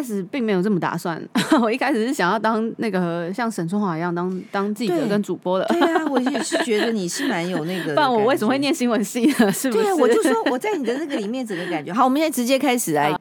[0.00, 1.20] 开始并没有这么打算，
[1.60, 5.66] 我一开始是想要当那个像沈春华一样当当记者跟主播的。
[5.66, 7.92] 对啊，我也是觉得你是蛮有那个。
[7.92, 9.52] 不然我为什么会念新闻系呢？
[9.52, 9.82] 是不是？
[9.82, 11.92] 对啊，我就说我在你的那个里面整个感觉。
[11.92, 13.14] 好，我们现在直接开始来。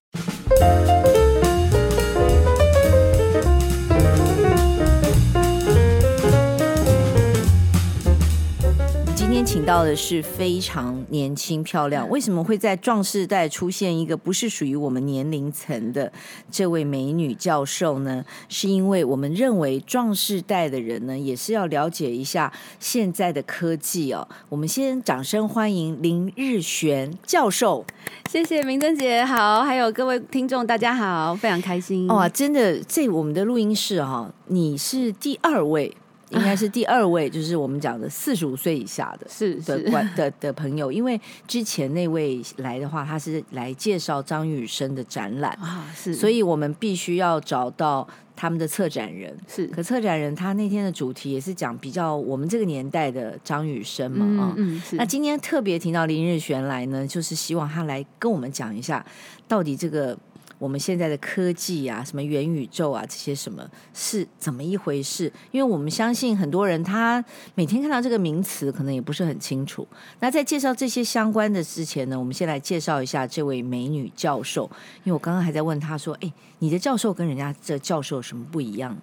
[9.45, 16.11] 请到的是非常年轻漂亮，为什么会在壮世代出现一个不是属于我们年龄层的
[16.51, 18.23] 这位美女教授呢？
[18.47, 24.27] 是因为我们认为壮世代的人呢，也是要了解一下现在的科技哦。
[24.49, 27.83] 我们先掌声欢迎林日璇教授，
[28.29, 32.29] 谢谢明珍姐好，还有各位听众大家好，非常开心哇！
[32.29, 35.95] 真的，这我们的录音室哈，你是第二位。
[36.29, 40.91] 应该是第二位，就是我们讲的四十五岁以下的，是的关的的朋友。
[40.91, 49.35] 因为之前那位来的话，他是来介绍张雨生的展览啊，是，所以我们必须要找到他们的策展人。
[49.47, 54.95] 是，可策展人他那天的主题也是讲比较我们这个年代的张雨生嘛，啊，嗯，是。
[54.95, 59.03] 那今天特别听到林日璇来呢，就是希望他来跟我们讲一下，
[59.47, 60.17] 到底这个。
[60.59, 65.31] 我们现在的科技啊，什么元宇宙啊，这些什么是怎么一回事？
[65.51, 67.23] 因为我们相信很多人他
[67.55, 69.87] 每天看到这个名词，可能也不是很清楚。
[70.19, 74.69] 那在介绍这些相关的之前呢，我们先来介绍一下这位美女教授。
[75.03, 78.95] 因为我刚刚还在问她说：“哎，你的教授跟人家的教授有什么不一样？”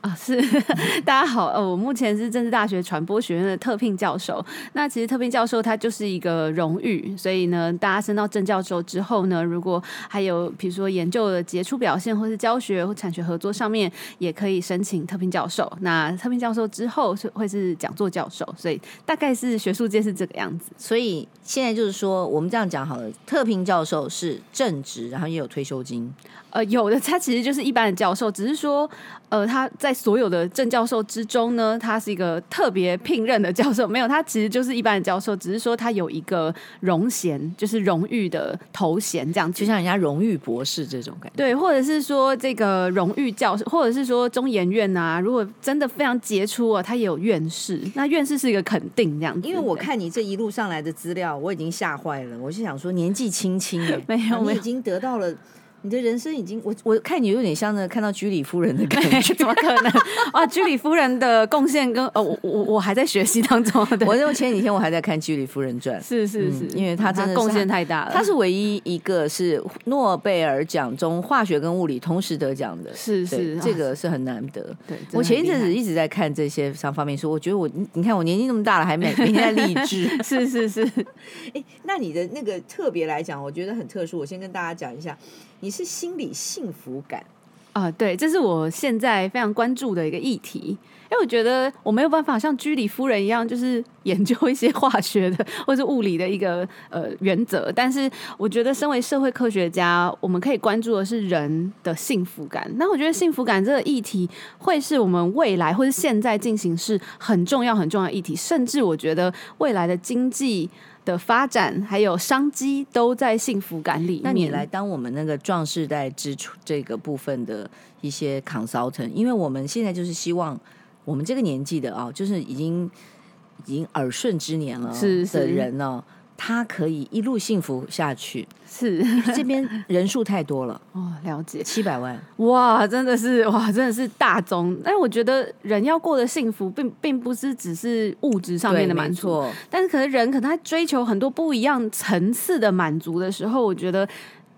[0.00, 0.40] 啊，是
[1.04, 4.42] 大家好，呃，我目前是政治大学传播学院的特聘教授。
[4.72, 15.70] 那其实特聘教授他就是一个荣誉，所以呢，大家升到正教授之后呢，如果还有比如说研究的杰出表现，或是教学或产学合作上面，也可以申请特聘教授。
[15.80, 20.70] 那特聘教授之后是会是讲座教授，所以大概是学术界是这个样子。
[20.78, 26.10] 所以现在就是说，我们这样讲好了，特聘教授是正职，然后也有退休金。
[26.50, 28.88] 呃，有的他其实就是一般的教授，只是说，
[29.28, 33.86] 呃，他在所有的正教授之中呢，他是一个特别聘任的教授。
[33.86, 41.36] 没有，他其实就是一般的教授，只是说他有一个荣衔，就是荣誉的头衔，这样就像人家荣誉博士这种感觉。
[41.36, 47.80] 对，或者是说这个荣誉教授，或者是说中研院啊，如果真的非常杰出啊，他也有院士。
[47.94, 49.46] 那院士是一个肯定这样子。
[49.46, 52.36] 因为我看你这一路上来的资料，我已经吓坏了。
[52.38, 55.32] 我是想说，年纪轻轻 的，没有，你已经得到了。
[55.82, 59.92] 你的人生已经，我我看你有点像那个看到居里夫人的感觉，怎么可能
[60.32, 60.46] 啊？
[60.46, 63.86] 居里夫人的贡献跟呃，我我我还在学习当中。
[64.06, 68.12] 我因为前几天我还在看《居里夫人传》，是是是，嗯、因为她真的贡献太大了。
[68.12, 74.76] 她是唯一一个是诺贝尔奖中化学跟物理同时得奖的，是是，这个是很难得。
[74.86, 80.82] 对，我前一阵子一直在看这些上方面书，我觉得我 你看我年纪那么大了，还每每天在励志，是是是。
[81.54, 84.18] 哎，那你的那个特别来讲，我觉得很特殊。
[84.18, 85.16] 我先跟大家讲一下。
[85.60, 87.22] 你是心理幸福感
[87.72, 102.68] 啊，对，这是我现在非常关注的一个议题，因为我觉得我没有办法像居里夫人一样，就是 研究一些化学的或是物理的一个呃原则，但是我觉得身为社会科学家，我们可以关注的是人的幸福感。
[102.74, 104.28] 那我觉得幸福感这个议题
[104.58, 110.68] 会是我们未来或是现在进行是很重要很重要的议题，甚至我觉得未来的经济。
[111.04, 114.22] 的发展还有商机都在幸福感里面。
[114.22, 117.68] 那你来当我们那个壮世代支出这个部分的
[118.00, 120.58] 一些 consultant，因为我们现在就是希望
[121.04, 122.90] 我们这个年纪的啊，就是已经
[123.64, 124.94] 已经耳顺之年了
[125.32, 126.02] 的人呢。
[126.02, 129.04] 是是他可以一路幸福下去，是。
[129.36, 130.80] 这边人数太多了。
[130.92, 131.62] 哦，了解。
[131.62, 132.18] 七百万。
[132.38, 134.74] 哇，真的是哇，真的是大宗。
[134.82, 144.08] 但我觉得人要过得幸福并，并并不是只是物质上面的满足，但是可能人可能他追求很多不一样层次的满足的时候，我觉得。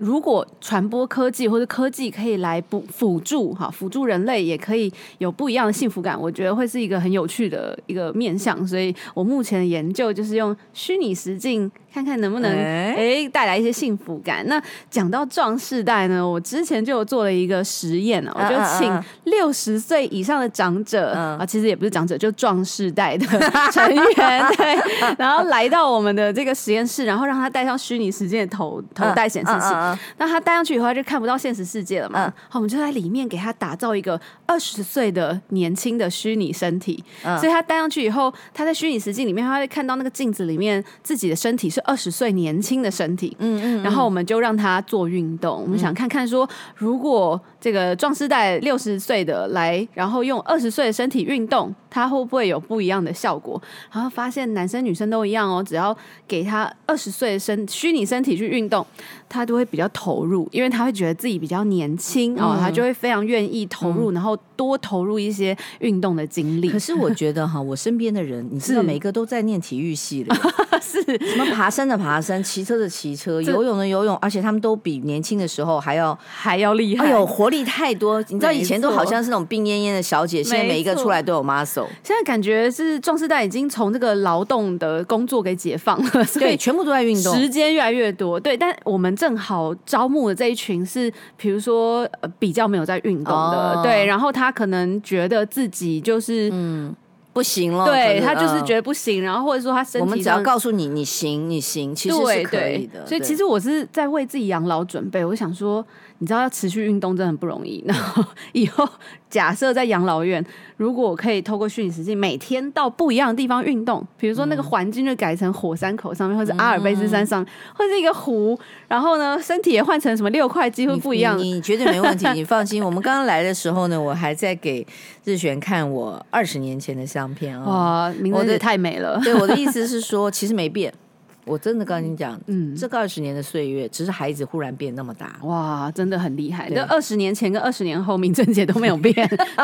[0.02, 8.66] 如果传播科技或者科技可以来补辅助哈，辅助人类也可以有不一样的幸福感，我觉得会是一个很有趣的一个面向。
[8.66, 14.46] 所以我目前的研究就是用虚拟实境，看看能不能哎带来一些幸福感。
[14.46, 14.60] 那
[14.90, 23.26] 讲到壮世代呢，我之前就有做了一个实验啊，我就请六十岁以上的长者啊，其实也不是长者，就壮世代的
[23.70, 29.98] 成员 对，然后来到我们的这个实验室，然后让他戴上虚拟实境的头头戴显示器。
[30.16, 32.26] 那他戴上去以后，他就看不到现实世界了嘛？
[32.26, 37.02] 嗯、好，我们就在里面给他打造一个二十岁的年轻的虚拟身体。
[37.24, 43.36] 嗯、所以他戴上去以后，他在虚拟实境里面，他会看到那个镜子里面自己的身体是二十岁年轻的身体。
[43.38, 43.82] 嗯嗯。
[43.82, 53.60] 然后我们就让他做运动，嗯、我们想看看说，如果这个壮士代六十岁的来，然后用二十岁的身体运动，他会不会有不一样的效果？
[53.92, 55.94] 然后发现男生女生都一样哦，只要
[56.26, 58.84] 给他二十岁的身虚拟身体去运动。
[59.28, 66.68] 他都会比较投入，因为他会觉得自己比较年轻哦，他就会非常愿意投入，然后多投入一些运动的精力。
[66.68, 70.34] 可是我觉得哈，我身边的人，你知道，每个都在念体育系的，
[70.82, 78.20] 是什么爬山的爬山，骑车的骑车，游泳的游泳，而且他们都比年轻的时候还要还要厉害，哎呦，活力太多。
[78.28, 81.81] 你知道以前都好像是那种病恹恹的小姐，现在每一个出来都有 muscle。
[82.02, 88.38] 现在感觉是壮士代已经从这个劳动的工作给解放了， 对，全部都在运动，时间越来越多。
[88.38, 92.08] 对，但我们正好招募的这一群是，比如说
[92.38, 96.94] 比较没有在运动的，哦、对，然后他可能觉得自己就是嗯。
[97.34, 103.06] 不行了，对，他就是觉得不行，然后或者说他身体，我们只要告诉你你行你行，其实是可以的。
[103.06, 105.24] 所以其实我是在为自己养老准备。
[105.24, 105.82] 我想说，
[106.22, 107.82] 你知道要持续运动真的很不容易。
[107.84, 108.88] 然后以后
[109.28, 110.44] 假设在养老院，
[110.76, 121.36] 如果我可以透过虚拟实境每天到不一样的地方运动，比如说那个环境就改成火山口上面，或者阿尔卑斯山上，或者一个湖，然后呢身体也换成什么六块肌，会不一样。
[121.36, 122.80] 你绝对没问题，你 放心。
[122.84, 124.86] 我们刚刚来的时候呢，我还在给
[125.24, 127.32] 日璇看我二十年前的相。
[127.34, 127.64] 片啊！
[127.66, 129.18] 哇，名字也太美了。
[129.24, 130.92] 对，我的意思 是说，其实没变。
[131.44, 135.36] 我真的跟你讲，嗯，这个二十年的岁月，只是孩子忽然变那么大。
[135.42, 136.70] 哇，真的很厉害。
[136.70, 139.14] 那二十年前跟二十年后，明珍姐都没有变，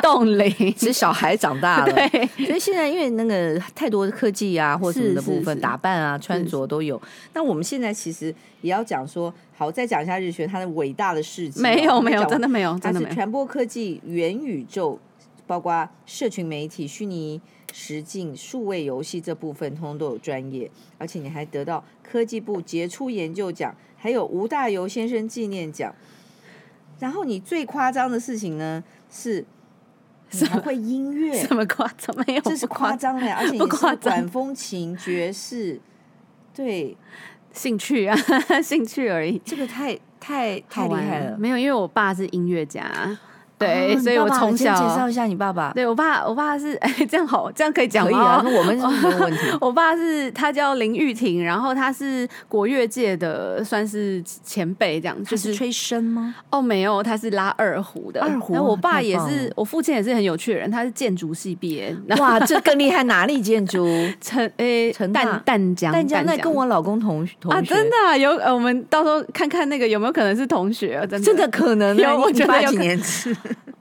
[0.02, 1.92] 冻龄，只是小孩长大了。
[1.92, 2.08] 对，
[2.46, 7.00] 所以现在因为那个太多的科技啊，或什么的部分，打扮啊、穿着都有。
[7.32, 11.60] 那我们现在其实也要讲说，好，再讲一下日学它的伟大的事迹。
[11.60, 13.14] 没有，没有，真的没有，真的没有。
[13.14, 14.98] 传播科技、元宇宙。
[15.46, 17.40] 包括社群媒体、虚拟
[17.72, 25.94] 实境、数位游戏这部分，通通都有专业，而且你还得到科技部杰出研究奖，还有吴大猷先生纪念奖。
[26.98, 29.44] 然后你最夸张的事情呢，是
[30.32, 31.32] 你还会音乐？
[31.34, 32.14] 什么夸张？
[32.26, 35.80] 没有，这是夸张的，而且你是管风琴、爵士，
[36.52, 36.96] 对，
[37.52, 38.16] 兴趣啊，
[38.62, 39.38] 兴趣而已。
[39.44, 41.38] 这个太太太厉害了。
[41.38, 43.18] 没有，因为我爸是音乐家。
[43.58, 45.72] 对，哦、所以我从小介绍一下你爸爸。
[45.74, 48.40] 对我爸，我爸是哎，这样好，这样可以讲吗？
[48.42, 49.40] 可以啊，我们是没有问题。
[49.60, 56.34] 我爸是他叫林玉婷，然后他是国乐界的算是前辈，这样就是吹笙吗？
[56.50, 58.20] 哦，没有，他是拉二胡的。
[58.20, 58.52] 二胡。
[58.54, 61.94] 然后我爸也是，我父亲也是很有趣的人，他是建筑系毕业。
[62.18, 63.02] 哇，这 更厉害！
[63.04, 63.88] 哪里建筑？
[64.20, 65.92] 成诶，成淡淡江。
[65.92, 67.58] 淡江那跟我老公同同学。
[67.58, 71.06] 啊，真的、啊、有呃，我们到时候看看那个有没有可能是同学啊？
[71.06, 73.34] 真的，真的可能有，我觉得有几年次。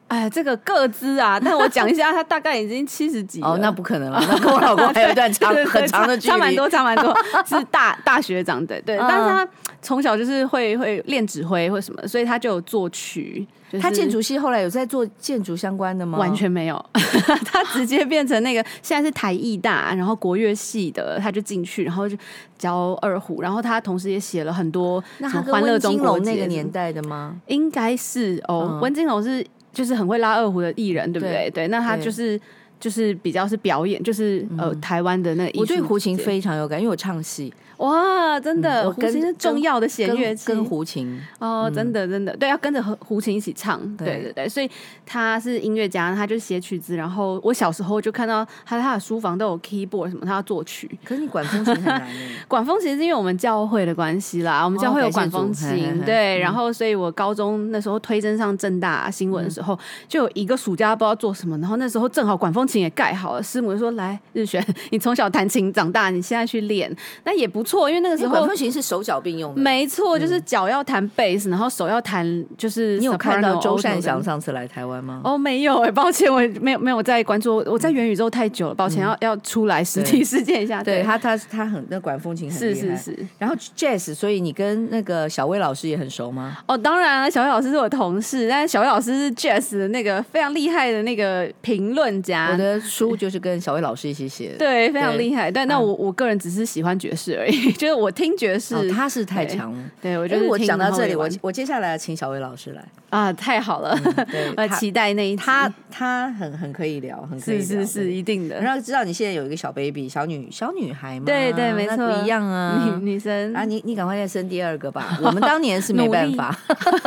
[0.07, 3.49] 哎，这个个资啊，但我讲一下，他大概已经七十几了。
[3.49, 7.13] 哦，那不可能了，那跟我老公还有一段长 很长的距离，差蛮多，差蛮多，
[7.45, 8.97] 是大大学长，对对。
[9.07, 9.47] 但是他
[9.81, 13.45] 从小就是会会练指挥或什么，所以他就有作曲。
[13.81, 16.17] 他建筑系后来有在做建筑相关的吗？
[16.17, 16.85] 完全没有，
[17.43, 22.15] 他直接变成那个现在是台艺大，然后国乐系的，他就进去，然后就
[22.57, 27.35] 教二胡，然后他同时也写了很多那他欢乐中国那个年代的吗？
[27.47, 29.45] 应该是哦，温金龙是。
[29.77, 31.51] 就是很会拉二胡的艺人，对不对？
[31.51, 32.39] 对，对，那他就是
[32.79, 35.59] 就是比较是表演，就是呃台湾的那个。
[35.59, 37.53] 我对胡琴非常有感，因为我唱戏。
[37.77, 44.67] 哇，真的，胡琴是重要的弦乐器，跟胡琴哦，真的真的，对，要跟着和胡琴一起唱，对对对，所以
[45.05, 46.95] 他是音乐家，他就写曲子。
[46.95, 50.89] 然后我小时候就看到他他的书房都有 keyboard 什么，他要作曲。
[51.03, 52.07] 可是你管风琴很难。
[52.47, 56.39] 管风琴是因为我们教会的关系啦，我们教会有管风琴，对。
[56.39, 59.77] 然后，所以我高中那时候推甄上正大新闻的时候，
[60.07, 66.91] 就有一个暑假不知道做什么，然后那时候正好管风琴也盖好了，师母就说：“来，日璇， 你从小弹琴长大，你现在去练，
[67.23, 75.21] 那也不。”错，因为那个时候管风琴是手脚并用的，没错，就是脚要弹贝斯，然后手要弹，就是你有看到周善祥上次来台湾吗？
[75.23, 80.81] 哦，没有哎，抱歉，我没有没有在关注，我在元宇宙太久了，抱歉，要要出来实体世界一下。
[80.81, 83.27] 对他，他他很那管风琴很厉害，是是是。
[83.37, 86.57] 然后 Jazz，所以你跟那个小薇老师也很熟吗？
[86.67, 95.51] 哦，当然了，小薇老师是我同事，但是小薇老师是 Jazz 的那个非常厉害的那个评论家，我的书就是跟小薇老师一起写的， 对，非常厉害。
[95.51, 98.37] 但那我我个人只是喜欢爵士而已，就是我听。
[98.37, 99.83] 觉是、哦，他是太强了。
[99.99, 103.97] 对，我觉得我讲到这里，我我接下来要请小薇老师来啊，太好了，
[104.57, 108.59] 我期待那一他他很很可以聊，很可以聊，是是是，一定的。
[108.59, 111.25] 然后知道你现在有一个小 baby，小女小女孩嘛？
[111.25, 115.17] 对对，没错，不一样啊，女女生啊，你你赶快再生第二个吧。
[115.23, 116.57] 我们当年是没办法，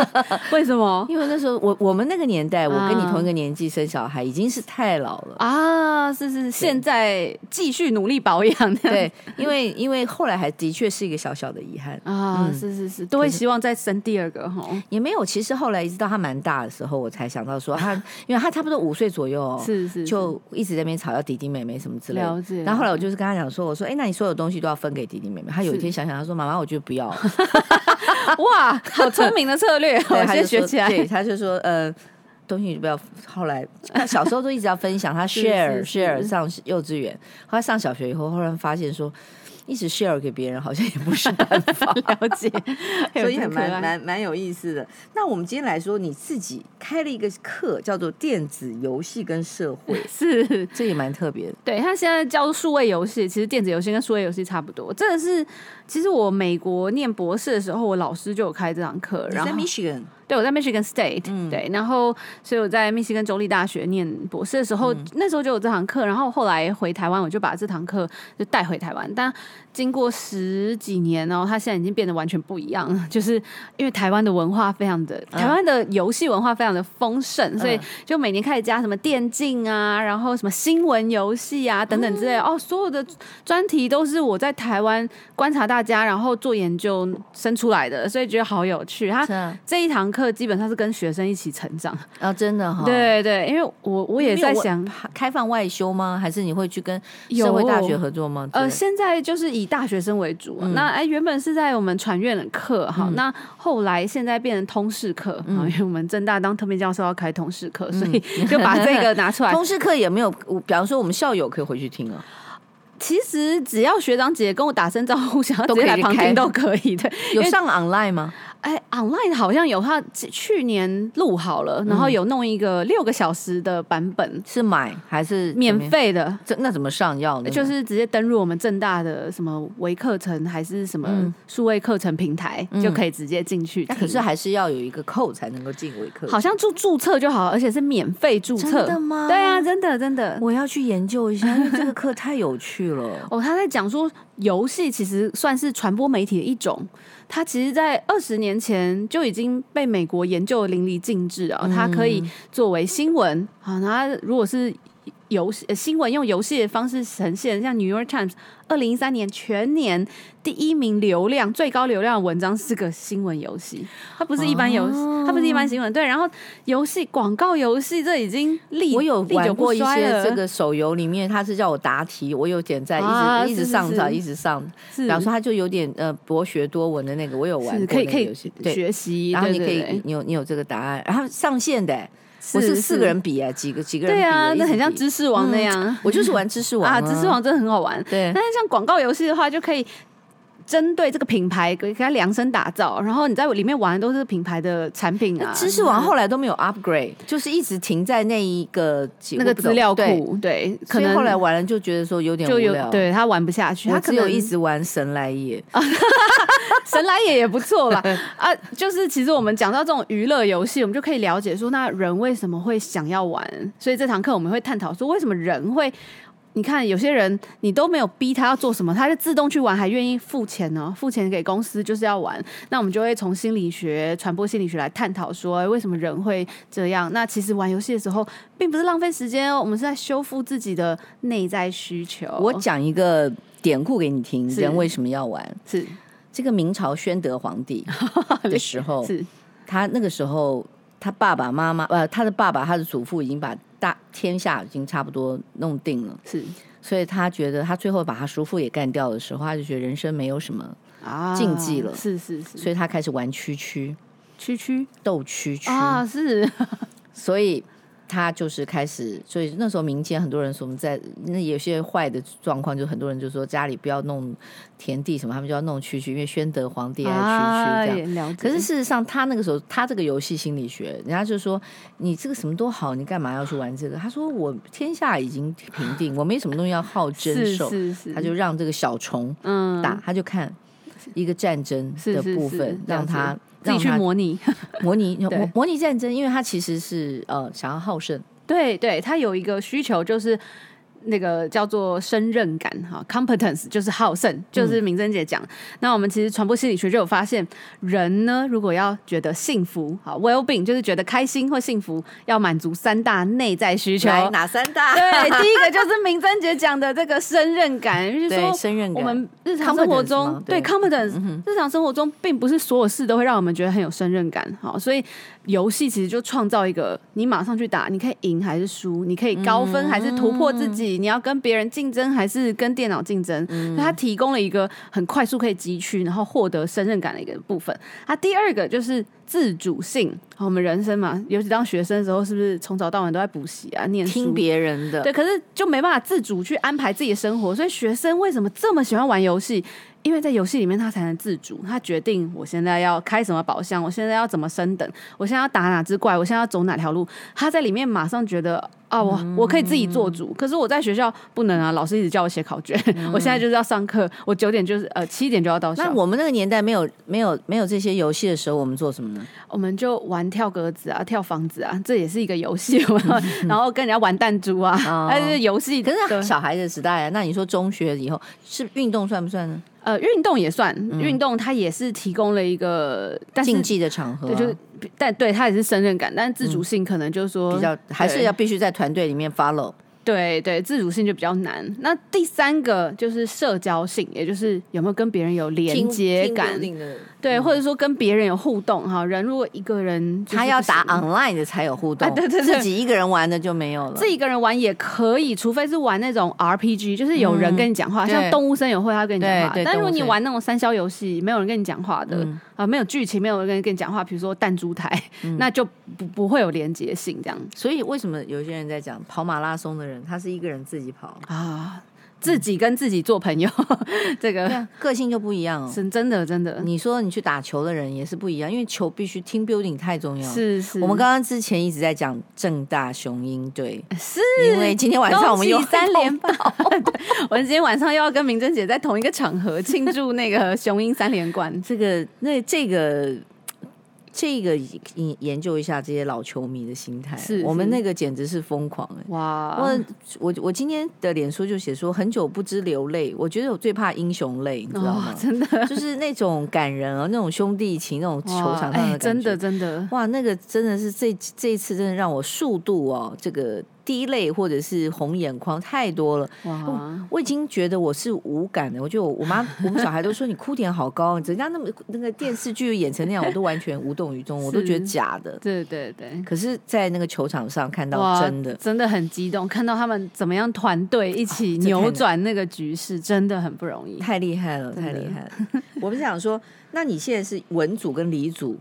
[0.53, 1.05] 为什么？
[1.09, 8.75] 因为那时候我我们那个年代，我跟你同一个年纪生小孩已经是太老了啊，是是，现在继续努力保养。
[8.77, 15.25] 对，因为因为后来还的确是一个小小的遗憾啊，是是是，都会希望再生第二个哈，也没有。
[15.25, 17.93] 其实后来一直到他蛮大的时候，我才想到说 他，
[18.27, 22.63] 因为他差不多五岁左右，是是，就一直在那边吵要弟弟妹妹什么之类的。
[22.65, 25.51] 然后后来我就是跟他讲说，我说，哎，那你所有东西都要分给弟弟妹妹。
[25.53, 27.09] 他有一天想想，他说，妈妈，我觉得不要。
[28.39, 30.89] 哇，好聪明的策略，我先学起来。
[30.89, 31.95] 对，他就说呃。
[32.47, 32.99] 东西就不要。
[33.27, 33.65] 后来
[34.09, 37.17] 小时候都一直要分享，他 share share 上幼稚园，
[37.47, 39.13] 后来上小学以后，忽然发现说，
[39.71, 41.87] 一直 share 给别人好像也不是办法。
[41.95, 42.51] 了解，
[43.15, 44.85] 所以也蛮蛮蛮有意思的。
[45.15, 51.55] 那我们今天来说，你自己开了一个课，叫做电子游戏跟社会， 是这也蛮特别的。
[51.65, 54.93] 对，他现在教数位游戏，其实电子游戏跟数位游戏差不多。
[54.93, 55.47] 这个是
[55.87, 60.03] 其实我美国念博士的时候，我老师就有开这堂课，然后 Michigan。
[60.31, 68.09] 对，我在 Michigan State，、嗯、对，然后所以我在密西根州立大学念博士的时候，嗯、那时候就有这堂课，然后后来回台湾，我就把这堂课
[68.39, 69.13] 就带回台湾。
[69.13, 69.33] 但
[69.73, 73.43] 经过十几年，然后它现在已经变得完全不一样了，就是
[73.77, 83.05] 因为台湾的文化非常的，台湾的游戏文化非常的丰盛，嗯、所以就每年开始加什么电竞啊，然后什么新闻游戏啊等等之类、嗯、哦，所有的
[83.45, 89.11] 专题都是我在台湾观察大家，然后做研究生出来的，所以觉得好有趣。
[89.11, 89.27] 他
[89.67, 90.20] 这一堂课。
[90.21, 92.85] 课基本上是跟学生一起成长啊，真的哈。
[92.85, 96.19] 对对，因为我我也在想开放外修吗？
[96.21, 97.01] 还是你会去跟
[97.31, 98.47] 社会大学合作吗？
[98.53, 100.59] 呃，现在就是以大学生为主。
[100.61, 109.51] 嗯、那哎，原本是在我们传院的课哈，嗯、那后来现在变成通识课啊，嗯、因为我们正大当特别教授要开通识课，所以 就把这个拿出来。
[109.53, 112.23] 通识课也没有，比方说我们校友可以回去听啊。
[112.99, 116.95] 其实只要学长姐跟我打声招呼，想要直接来旁听都可以。
[116.95, 118.31] 对，有上 online 吗？
[118.61, 126.39] 哎，online 好像有，他去年录好了，然后有弄一个六个小时的版本，是买还是免费的？
[126.45, 127.49] 这那怎么上要呢？
[127.51, 131.09] 就是直接登入我们正大的什么微课程还是什么
[131.49, 133.87] 数位课程平台，就可以直接进去。
[133.87, 136.27] 可是还是要有一个 code 才能够进微课。
[136.29, 138.71] 好像注注册就好，而且是免费注册。
[138.85, 139.27] 真的吗？
[139.27, 140.39] 对啊，真的真的。
[140.41, 143.11] 我要去研究一下，因为这个课太有趣了。
[143.31, 146.87] 哦，他在讲说游戏其实算是传播媒体的一种。
[147.33, 151.71] 它其实，在二十年前就已经被美国研究的淋漓尽致啊！
[151.73, 152.21] 它可以
[152.51, 154.75] 作为新闻啊，它如果是
[155.31, 158.31] 游戏新闻用游戏的方式呈现，像《New York Times》
[158.67, 160.05] 二零一三年全年
[160.43, 163.87] 第一名流量最高流量的文章是个新闻游戏，
[164.19, 165.93] 它不是一般游戏，哦、它不是一般新闻。
[165.93, 166.29] 对，然后
[166.65, 174.61] 游戏广告游戏这已经历我有玩过一些这个手游里面，它是叫我答题，我有点在一直、啊、一直上涨，一直上。
[174.97, 179.31] 比方说，它就有点呃博学多闻的那个，我有玩过那个游戏，可以可以学习。
[179.31, 182.09] 然后你可以，你有你有这个答案，然后上线的。
[182.53, 184.23] 不是四个人比啊，几个几个人比？
[184.23, 185.97] 对啊，那很像知识王那样。
[186.03, 188.03] 我就是玩知识王啊，知识王真的很好玩。
[188.05, 189.87] 对，但是像广告游戏的话，就可以
[190.71, 195.53] 针对这个品牌给它量身打造，然后你在里面玩的都是品牌的产品啊。
[195.53, 200.39] 知识王后来都没有 upgrade，就是一直停在那一个那个资料库。
[200.41, 205.61] 对，可能后来玩了就觉得说有点无聊，对他玩不下去，他只有一直玩神来也。
[206.87, 208.01] 神来也也不错啦
[208.39, 208.55] 啊！
[208.77, 213.45] 就是其实我们讲到这种娱乐游戏，我们就可以了解说，那人为什么会想要玩？
[213.79, 215.93] 所以这堂课我们会探讨说，为什么人会？
[216.55, 220.93] 你看有些人你都没有逼他要做什么，他就自动去玩，还愿意付钱呢？
[220.97, 222.43] 付钱给公司就是要玩。
[222.71, 227.13] 那我们就会从心理学、传播心理学来探讨说，为什么人会这样？
[227.13, 228.27] 那其实玩游戏的时候，
[228.59, 232.27] 并不是浪费时间哦，我们是在修复自己的内在需求。
[232.41, 233.31] 我讲一个
[233.63, 235.57] 典故给你听，人为什么要玩？
[235.67, 235.87] 是。
[236.33, 237.85] 这个明朝宣德皇帝
[238.45, 239.25] 的时候， 是
[239.67, 240.65] 他那个时候，
[241.01, 246.45] 他爸爸妈妈呃，他的爸爸他的祖父已经把大天下已经差不多弄定了，是，
[246.81, 250.77] 所以他觉得他最后把他叔父也干掉的时候，他就觉得人生没有什么
[251.35, 253.97] 禁忌了，是是是，所以他开始玩蛐蛐，
[254.39, 254.87] 蛐蛐？
[255.03, 255.73] 斗蛐蛐。
[255.73, 256.49] 啊，是，
[257.13, 257.65] 所以。
[258.11, 264.35] 他就是开始，所以那时候民间很多人说，我们在那有些坏的状况，就很多人就说家里不要弄
[264.77, 268.37] 田地什么，他们就要弄蛐蛐，因为宣德皇帝爱蛐蛐这样。
[268.37, 271.61] 可是事实上，他那个时候他这个游戏心理学，人家就说
[271.99, 273.97] 你这个什么都好，你干嘛要去玩这个？
[273.97, 277.71] 他说我天下已经平定，我没什么东西要好 争受，
[278.13, 279.33] 他就让这个小虫
[279.83, 280.53] 打，他就看
[281.15, 283.39] 一个战争的部分，让他。
[283.63, 284.39] 自己去模拟，
[284.83, 290.39] 模拟 模模拟战争，因为他其实是呃想要好胜，对对，他有一个需求就是。
[291.05, 295.43] 那个叫做胜任感哈，competence 就是好胜，就是明珍姐讲。
[295.43, 295.49] 嗯、
[295.81, 297.47] 那我们其实传播心理学就有发现，
[297.81, 304.09] 人呢如果要觉得幸福，好 well-being 就是觉得开心或幸福，要满足三大内在需求。
[304.31, 304.95] 哪三大？
[304.95, 309.03] 对，第一个就是明珍姐讲的这个胜任感，就是说胜任感。
[309.03, 315.05] 我们日常生活中对 competence，日常生活中并不是所有事都会让我们觉得很有胜任感，好，所以。
[315.47, 323.47] 游戏其实就创造一个，你马上去打，你可以赢还是输，你可以高分还是突破自己，戏，你要跟别人竞争还是跟电脑竞争？
[323.49, 327.75] 嗯，它提供了一个很快速可以汲取，然后获得胜任感的一个部分。
[328.07, 330.13] 它第二个就是自主性。
[330.39, 335.03] 我们人生嘛，尤其当学生的时候，是不是从早到晚都在补习啊、念书、听别人的？
[335.03, 337.55] 对，可是就没办法自主去安排自己的生活。
[337.55, 339.63] 所以学生为什么这么喜欢玩游戏？
[340.03, 347.07] 因为在游戏里面，他才能自主，他决定我现在要开什么宝箱，我现在要怎么升等，我现在要打哪只怪，我现在要走哪条路。
[347.35, 350.35] 他在里面马上觉得啊，我我可以自己做主。
[350.35, 355.85] 可是我在学校不能啊，老师一直叫我写考卷，嗯、 我现在就是要上课，我九点就是呃七点就要到校。
[355.85, 359.27] 那我们那个年代没有没有没有这些游戏的时候，我们做什么呢？
[359.49, 362.85] 我们就玩跳格子啊，跳房子啊，这也是一个游戏。
[363.49, 364.77] 然后跟人家玩弹珠啊，
[365.09, 365.83] 还是游戏。
[365.83, 369.63] 可是小孩子时代啊，那你说中学以后是运动算不算呢？
[369.83, 374.55] 呃，运动也算运动，它也是提供了一个竞技的场合，对，就是
[374.97, 379.73] 但对他也是胜任感，但自主性可能就是说比较还是要必须在团队里面 follow。
[380.13, 381.65] 对对，自主性就比较难。
[381.81, 386.49] 那第三个就是社交性，也就是有没有跟别人有连接感，
[387.21, 389.05] 对，或者说跟别人有互动哈。
[389.05, 393.93] 人如果一个人他要打 online 的才有互动，对对对，自己一个人玩的就没有了。
[393.95, 399.53] 自己一个人玩也可以，除非是玩那种 RPG，就是有人跟你讲话，像动物森友会他跟你讲话。
[399.65, 402.27] 但如果你玩那种三消游戏，没有人跟你讲话的
[402.57, 404.91] 啊，没有剧情，没有人跟你讲话，比如说弹珠台，
[405.37, 405.63] 那就
[405.99, 407.39] 不不会有连接性这样。
[407.55, 410.00] 所以为什么有些人在讲跑马拉松的人？
[410.07, 411.83] 他是一个人自己跑啊，
[412.21, 413.79] 自己跟自己做朋友，嗯、
[414.21, 415.73] 这个个性就不一样哦。
[415.73, 416.61] 是真的，真的。
[416.63, 420.31] 你说你去打球的人也是不一样，因为球必须 team building 太重要。
[420.31, 420.81] 是是。
[420.81, 426.29] 我们刚刚之前一直在讲正大雄鹰队，是因为今天晚上我们有三连霸。
[427.31, 431.63] 我们今天晚上又要跟明珍姐在同一个场合庆祝那个雄鹰三连冠。
[431.63, 433.17] 这个那这个。
[434.13, 439.05] 这个研研究一下这些老球迷的心态，是我们那个简直是疯狂哎！
[439.09, 439.85] 哇，我
[440.19, 445.15] 我我今天的脸书就写说，很久不知流泪，我觉得我最怕英雄泪，你知道吗？
[445.19, 453.63] 真的， 就是那种感人啊，那种兄弟情，那种球场上的感觉，真的真的哇，那个真的是这这一次真的让我速度哦，这个。
[453.91, 457.01] 滴泪或者是红眼眶太多了，哇我！
[457.11, 458.81] 我已经觉得我是无感的。
[458.81, 465.37] 我觉得我我妈我们小孩都说你哭点好高，人家那么那个电视剧演成那样，我都完全无动于衷，我都觉得假的。
[465.41, 466.23] 对对对。
[466.25, 475.63] 可是，在那个球场上看到真的，真的很激动，看到他们怎么样团队一起扭转那个局势，真的很不容易，太厉害了，太厉害了。
[475.81, 478.57] 我们想说，那你现在是文组跟理组？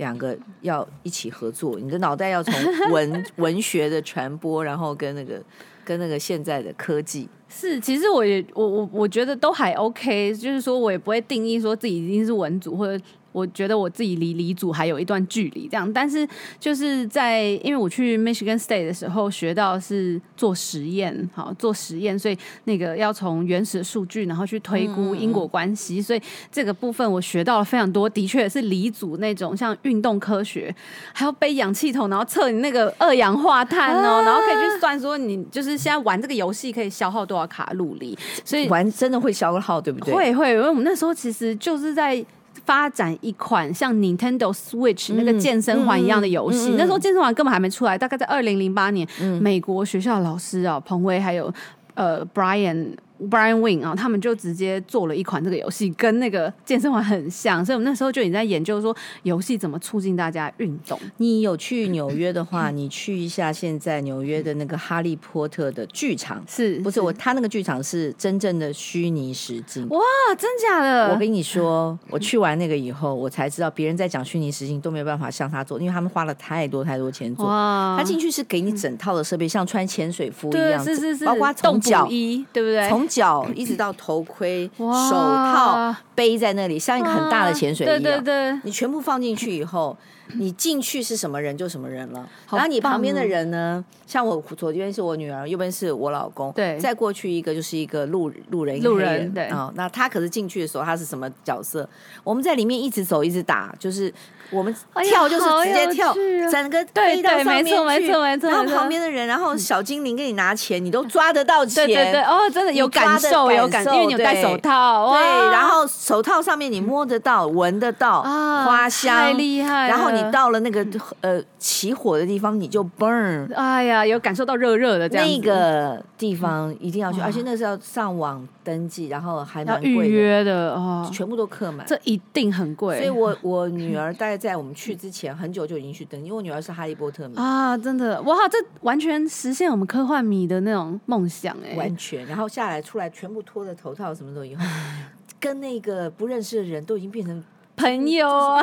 [0.00, 2.54] 两个要一起合作，你的脑袋要从
[2.90, 5.40] 文文学的传播，然后跟那个
[5.84, 13.04] 跟那个现在的科技是，其实我也我我我觉得都还 OK，就是说我也不会定义说自己一定是文组或者。
[13.32, 16.26] 我觉得我自己离离组还有一段距离，这样，但是
[16.58, 30.74] 就是在因为我去 Michigan State 的时候学到是做实验，好做实验，所以那个要从原始的数据，然后去推估因果关系，所以这个部分我学到了非常多，的确是离组那种像运动科学，
[31.12, 40.12] 还要背氧气筒，然后测你那个二氧化碳哦，然后可以去算说你就是现在玩这个游戏可以消耗多少卡路里，所以玩真的会消耗，对不对？
[40.12, 42.24] 会会，因为我们那时候其实就是在。
[42.64, 51.52] 发展一款像 Nintendo Switch 那个健身环一样的游戏，嗯嗯嗯、那时候健身环根本还没出来，大概在二零零八年，嗯、美国学校老师啊，彭威还有
[51.94, 52.94] 呃 Brian。
[53.28, 60.98] Brian Wing 啊，他们就直接做了一款这个游戏，跟那个健身环很像，所以我们那时候就已经在研究说，游戏怎么促进大家运动。
[61.18, 67.12] 你有去纽约的话，你去一下现在纽约的那个哈利波特的剧场，是不是我？
[67.12, 69.86] 他那个剧场是真正的虚拟实境。
[69.90, 70.00] 哇，
[70.38, 71.12] 真假的？
[71.12, 77.44] 我跟你说，我去完那个以后，我才知道别人在讲虚拟实境都没有办法像他做，因为他们花了太多太多钱做。
[77.44, 82.88] 哇，他进去是给你整套的设备，像穿潜水服一样，是是是，包括从脚衣，对不对？
[82.88, 87.88] 从脚一直到头盔、手套背在那里，像一个很大的潜水衣。
[87.88, 89.96] 对对对，你全部放进去以后，
[90.34, 92.28] 你进去是什么人就什么人了。
[92.50, 96.52] 然后你旁边的人呢，像我左边是我女儿，右边是我老公。
[96.52, 99.32] 对，再过去一个就是一个路路人，路人。
[99.34, 101.88] 对啊，那他可是进去的时候他是什么角色？
[102.22, 104.12] 我们在里面一直走，一直打，就是。
[104.50, 106.14] 我们跳就是直接跳，
[106.48, 107.72] 整个飞到上面去，
[108.46, 111.86] 然后旁边的人，然后小精灵给你拿钱，你都抓得到钱。
[111.86, 115.12] 对对对，哦，真的有感受，有感受，因为你有戴手套。
[115.12, 119.88] 对，然后手套上面你摸得到、闻得到花香，太厉害。
[119.88, 120.86] 然后你你到了那个
[121.22, 123.52] 呃起火的地方，你就 burn。
[123.54, 125.26] 哎呀，有感受到热热的这样。
[125.26, 130.04] 那个地方一定要去，而且那是要上网登记，然后还蛮贵的。
[130.04, 132.98] 预约的哦，全部都客满，这一定很贵。
[132.98, 142.26] 所以我我女儿大概在我们去之前很久就已经去登，因为我女儿是哈利波特迷啊，真的哇，这完全实现我们科幻迷的那种梦想哎，完全。
[142.26, 144.64] 然后下来出来，全部脱了头套，什么都以后，
[145.38, 147.44] 跟那个不认识的人都已经变成。
[147.80, 148.62] 朋友啊，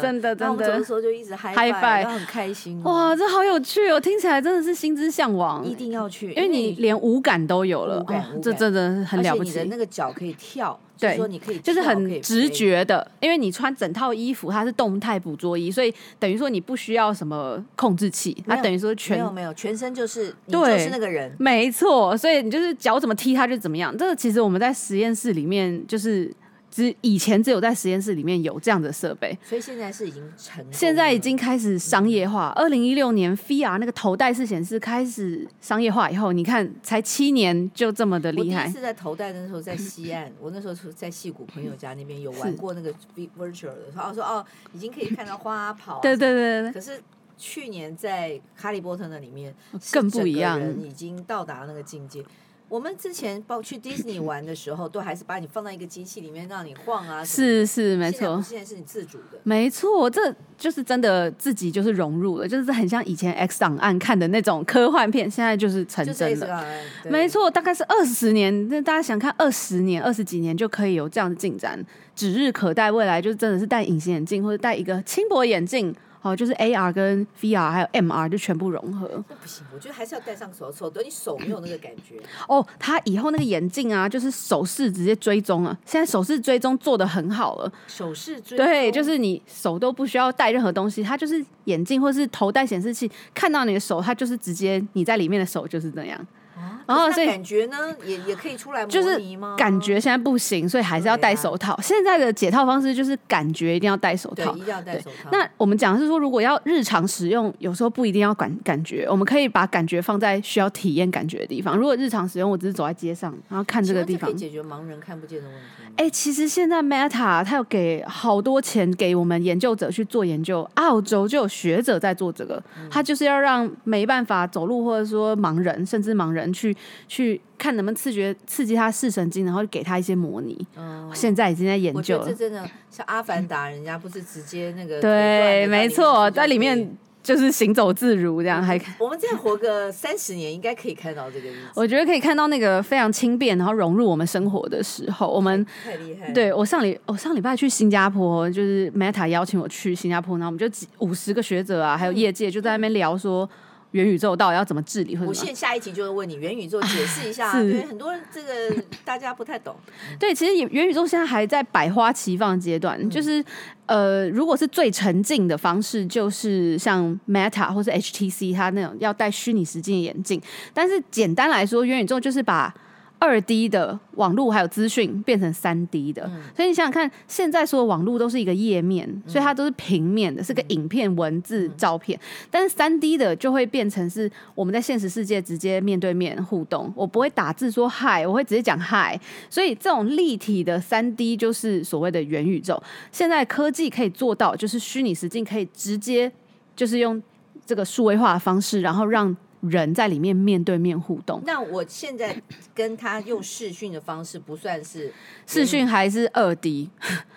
[0.00, 2.82] 真的真的，我们走的时候就一直嗨嗨，然后很开心。
[2.82, 4.00] 哇，这好有趣哦！
[4.00, 8.04] 听起来真的是心之向往，一定要去，因为你连五感都有了，
[8.42, 9.50] 这真的很了不起。
[9.50, 22.16] 你的那个脚可以跳，对，说你可以，就是很直觉的，因为你穿整套衣服，它是动态捕捉衣，所以等于说你不需要什么控制器，它等于说全没有没有，全身就是你就是那个人，没错。
[22.16, 23.96] 所以你就是脚怎么踢它就怎么样。
[23.96, 26.32] 这个其实我们在实验室里面就是。
[26.72, 32.48] 只以前只有在实验室里面有这样的设备，所以现在是已经成，现在已经开始商业化。
[32.56, 38.60] 二零一六年 VR 那个头戴式显示开始商业化以后，你看才七年就这么的厉害。
[38.60, 42.90] 我第一次在头戴的时候在西岸， 我那时候在戏谷朋友家那边有玩过那个
[43.38, 46.00] virtual 的，然后说哦，已经可以看到花跑。
[46.00, 46.72] 对对对对。
[46.72, 46.98] 可是
[47.36, 49.54] 去年在哈利波特那里面
[49.92, 52.24] 更不一样，已经到达那个境界。
[52.72, 57.22] 我们之前包括去迪士尼玩的时候，都还是把你放在一个机器里面让你晃啊。
[57.22, 59.38] 是是没错，现在是你自主的。
[59.42, 66.64] 没错，这就是真的自己就是融入了，就是很像以前 X 档案看的那种科幻片，现在就是成真了。
[67.04, 71.78] 没错，大概是二十年，那大家想看二十年、二十几年就可以有这样的进展，
[72.16, 72.90] 指日可待。
[72.90, 75.94] 未来就真的是戴隐形眼镜或者戴一个轻薄眼镜。
[76.22, 79.08] 哦，就是 AR 跟 VR 还有 MR 就全部融合。
[79.28, 82.14] 那不行，我觉得还是要戴上手手，等你手没有那个感觉。
[82.48, 85.76] 哦，他以后那个眼镜啊，就是手势直接追踪啊。
[85.84, 87.72] 现在手势追踪做的很好了。
[87.88, 88.64] 手势追踪。
[88.64, 96.26] 对，就是你手都不需要带任何东西，它就是眼镜或是头戴显示器，看到你的手，它就是直接你在里面的手就是这样。
[96.86, 99.54] 然后所以感觉呢，也也可以出来模拟吗？
[99.58, 101.78] 感觉现在不行，所以还是要戴手套。
[101.82, 105.28] 现在的解套方式就是感觉一定要戴手套，一定要戴手套。
[105.30, 111.76] 那我们讲的是说，如果要日常使用，有时候不一定要感感觉，我们可以把感觉放在需要体验感觉的地方。
[111.76, 115.62] 如果日常使用，我只是走在街上，然后看这个地方，可以解决盲人看不见的问题。
[115.96, 126.71] 哎，其实现在 Meta 它有给好多钱给我们研究者去做研究，澳洲就有学者在做这个，他就是要让没办法走路或者说盲人，甚至盲人去
[127.08, 127.40] 去。
[127.58, 130.66] 看能不能刺激刺激他视神经，然后给他一些模拟。
[130.76, 132.20] 嗯，现在已经在研究了。
[132.22, 138.60] 我觉得这真的像阿凡达，人家不是直接那个对，没错，在里面就是行走自如这样。
[138.60, 141.48] 还我们再活个三十年，应该可以看到这个。
[141.76, 146.32] 我觉得可以看到那个非常轻便，然后融入我们生活的时候，我们太厉害。
[146.32, 153.48] 对，我上礼我上礼拜去新加坡，就是 Meta 邀请我去新加坡，然后我们就几五十个学者啊，还有业界就在那边聊说。
[153.92, 155.16] 元宇宙到底要怎么治理？
[155.18, 159.74] 我现在下一集就是问你元宇宙，解释一下， 因为很多人这个大家不太懂。
[160.18, 163.44] 对，其实元宇宙现在还在百花齐放阶段，嗯、就是
[163.86, 170.40] 呃，如果是最沉浸的方式，就是像 Meta 或是 HTC 它那种要戴虚拟实境的眼镜。
[170.74, 172.74] 但是简单来说，元宇宙就是把
[173.22, 182.18] 二 D 的网络还有资讯变成三 D 的，嗯、所以你想想看，现在所有网络都是一个页面，所以它都是平面的，是个影片、文字、照片。
[182.50, 189.16] 但是三 D 的就会变成是我们在现实世界直接面对面互动，我不会打字说嗨，我会直接讲嗨。
[189.48, 192.82] 所以这种立体的三 D 就是所谓的元宇宙。
[193.12, 196.32] 现在科技可以做到，就是虚拟实境可以直接
[196.74, 197.22] 就是用
[197.64, 199.36] 这个数位化的方式，然后让。
[199.62, 201.40] 人在里面面对面互动。
[201.46, 202.36] 那我现在
[202.74, 205.12] 跟他用视讯的方式，不算是
[205.46, 206.90] 视讯还是二 D，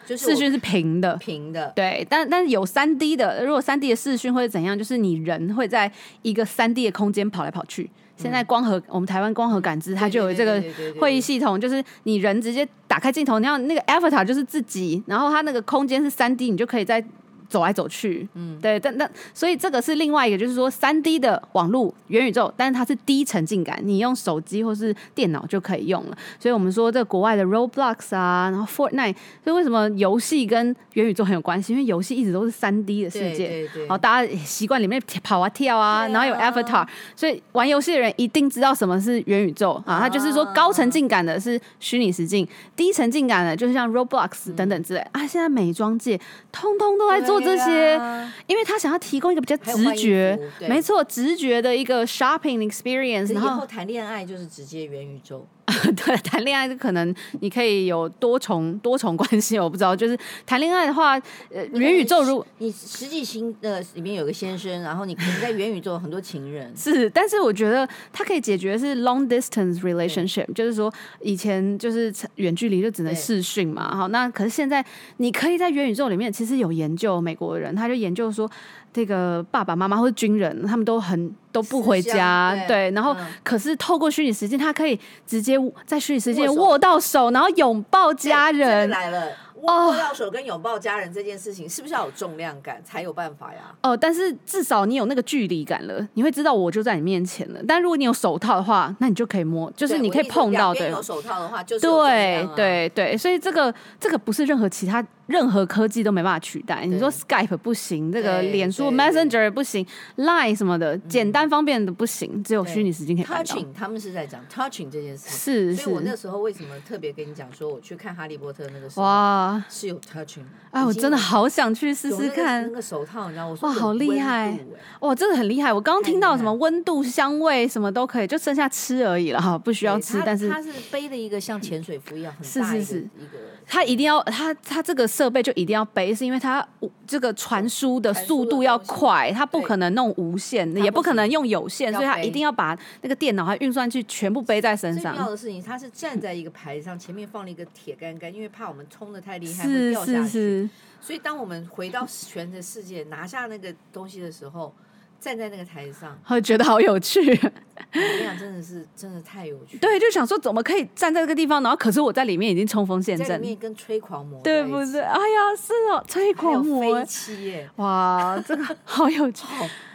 [0.06, 1.72] 就是视讯是平的，平的。
[1.76, 4.78] 对，但但是有三 D 的，如果三 D 的视讯会怎样？
[4.78, 5.92] 就是你人会在
[6.24, 7.90] 一个三 D 的空间跑来跑去。
[8.18, 10.64] 现在光合，我们台湾光合感知它就有这个
[11.00, 17.06] 会议系统，就是你人直接打开镜头，你要那个 Avatar 就是自己，然后它那个空间是三 D，你就可以在。
[17.50, 26.18] 走来走去，嗯，对，但但所以这个是另外一个，就是说三 D 的网络元宇宙，但是它是低沉浸感，你用手机或是电脑就可以用了。
[26.40, 31.74] 所以我们说这个国外的 Roblox 啊，然后 Fortnite，所以为什么游戏跟元宇宙很有关系？
[31.74, 40.00] 因为游戏一直都是三 D 的世界，对对对，好，大家习惯里面跑啊跳啊，啊然后有 Avatar，所以玩游戏的人一定知道什么是元宇宙啊。
[40.00, 45.28] 它就是说高沉浸感的是虚拟实境，低沉浸感的就是像 Roblox 等等之类、嗯、啊。
[45.28, 46.20] 现在美妆界
[46.52, 47.35] 通通都在做。
[47.40, 47.96] 这些，
[48.48, 53.34] 因为他想要提供一个比较直觉，没错，直觉的一个 shopping experience。
[53.34, 55.48] 然后谈恋爱就是直接元宇宙。
[55.96, 59.96] 对，谈恋爱可能你可以有多重多重关系，我不知道。
[59.96, 61.20] 就是谈恋爱的话，
[61.52, 66.72] 呃，元宇宙如果你实际性的里面有个先生，然后你可能在元宇宙有很多情人。
[66.76, 73.96] 是，但是我觉得它可以解决的是 long distance relationship，就是说以前就是远距离就只能视讯嘛。
[73.96, 74.86] 好，那可是现在
[75.18, 78.50] 你可以在元宇宙里面，其实有研究美国人，他就研究说。
[78.96, 82.92] 这个爸爸妈妈或者军人，他们都很都不回家，对，对。
[82.92, 88.90] 然后，嗯、可是透过虚拟实境，他可以直接在虚拟实境握到手，然后拥抱家人。
[88.90, 89.28] 来了。
[89.62, 93.62] 握到手跟拥抱家人这件事情，是不是要有重量感才有办法呀？
[93.82, 97.60] 哦，但是至少你有那个距离感了，你会知道我就在你面前了。
[97.68, 100.72] 但如果你有手套的话，那你就可以摸，就是你可以碰到。
[100.72, 105.04] 对，有手套的话，就是对对对，所以这个这个不是任何其他。
[105.28, 106.86] 任何科技都没办法取代。
[106.86, 109.86] 你说 Skype 不行，这个脸书 Messenger 不行
[110.18, 113.44] ，Line 什么的，简单方便的不行，只有虚拟时间可以看到。
[113.44, 115.30] Touching，他们是在讲 Touching 这件事。
[115.30, 115.84] 是是。
[115.84, 120.44] 所以我那时候为什么特别跟你讲说，我去看哈利波特那个时候，哇，是有 Touching。
[120.72, 122.64] 哎，我真的好想去试试看。
[122.64, 124.58] 那个手套，你知道我说哇，好厉害！
[125.00, 125.72] 哇，真的很厉害。
[125.72, 130.22] 我刚刚听到什么温度、香味什么都可以，就剩下吃而已了哈，不需要吃。
[130.26, 133.40] 但是它是背的一个像潜水服一样很大一个一个。
[133.68, 136.68] 它一定要，它它这个设备就一定要背，是因为它
[137.08, 145.14] 这个传输的速度要快，它不可能弄无线，也不可能用有线，所以它一定要把那个电脑和运算器全部背在身上。
[145.14, 150.12] 最重要的事情，它是站在一个牌子上，前面放了一个铁杆杆，因为怕我们冲的太厉害会掉下去。
[150.12, 150.70] 是是是。
[151.00, 154.74] 所以当我们回到全的世界，拿下那个东西的时候。
[155.18, 157.36] 站在那个台子上，会觉得好有趣。
[158.24, 159.78] 讲，真的是真的太有趣。
[159.78, 165.02] 对，就想说怎么可以站在这个地方，然后可是我在里面已经冲锋陷阵，在里面跟吹狂魔，对不对？
[165.02, 166.84] 哎呀，是哦，吹狂魔，
[167.42, 167.70] 耶！
[167.78, 169.46] 哇，这个 好有趣。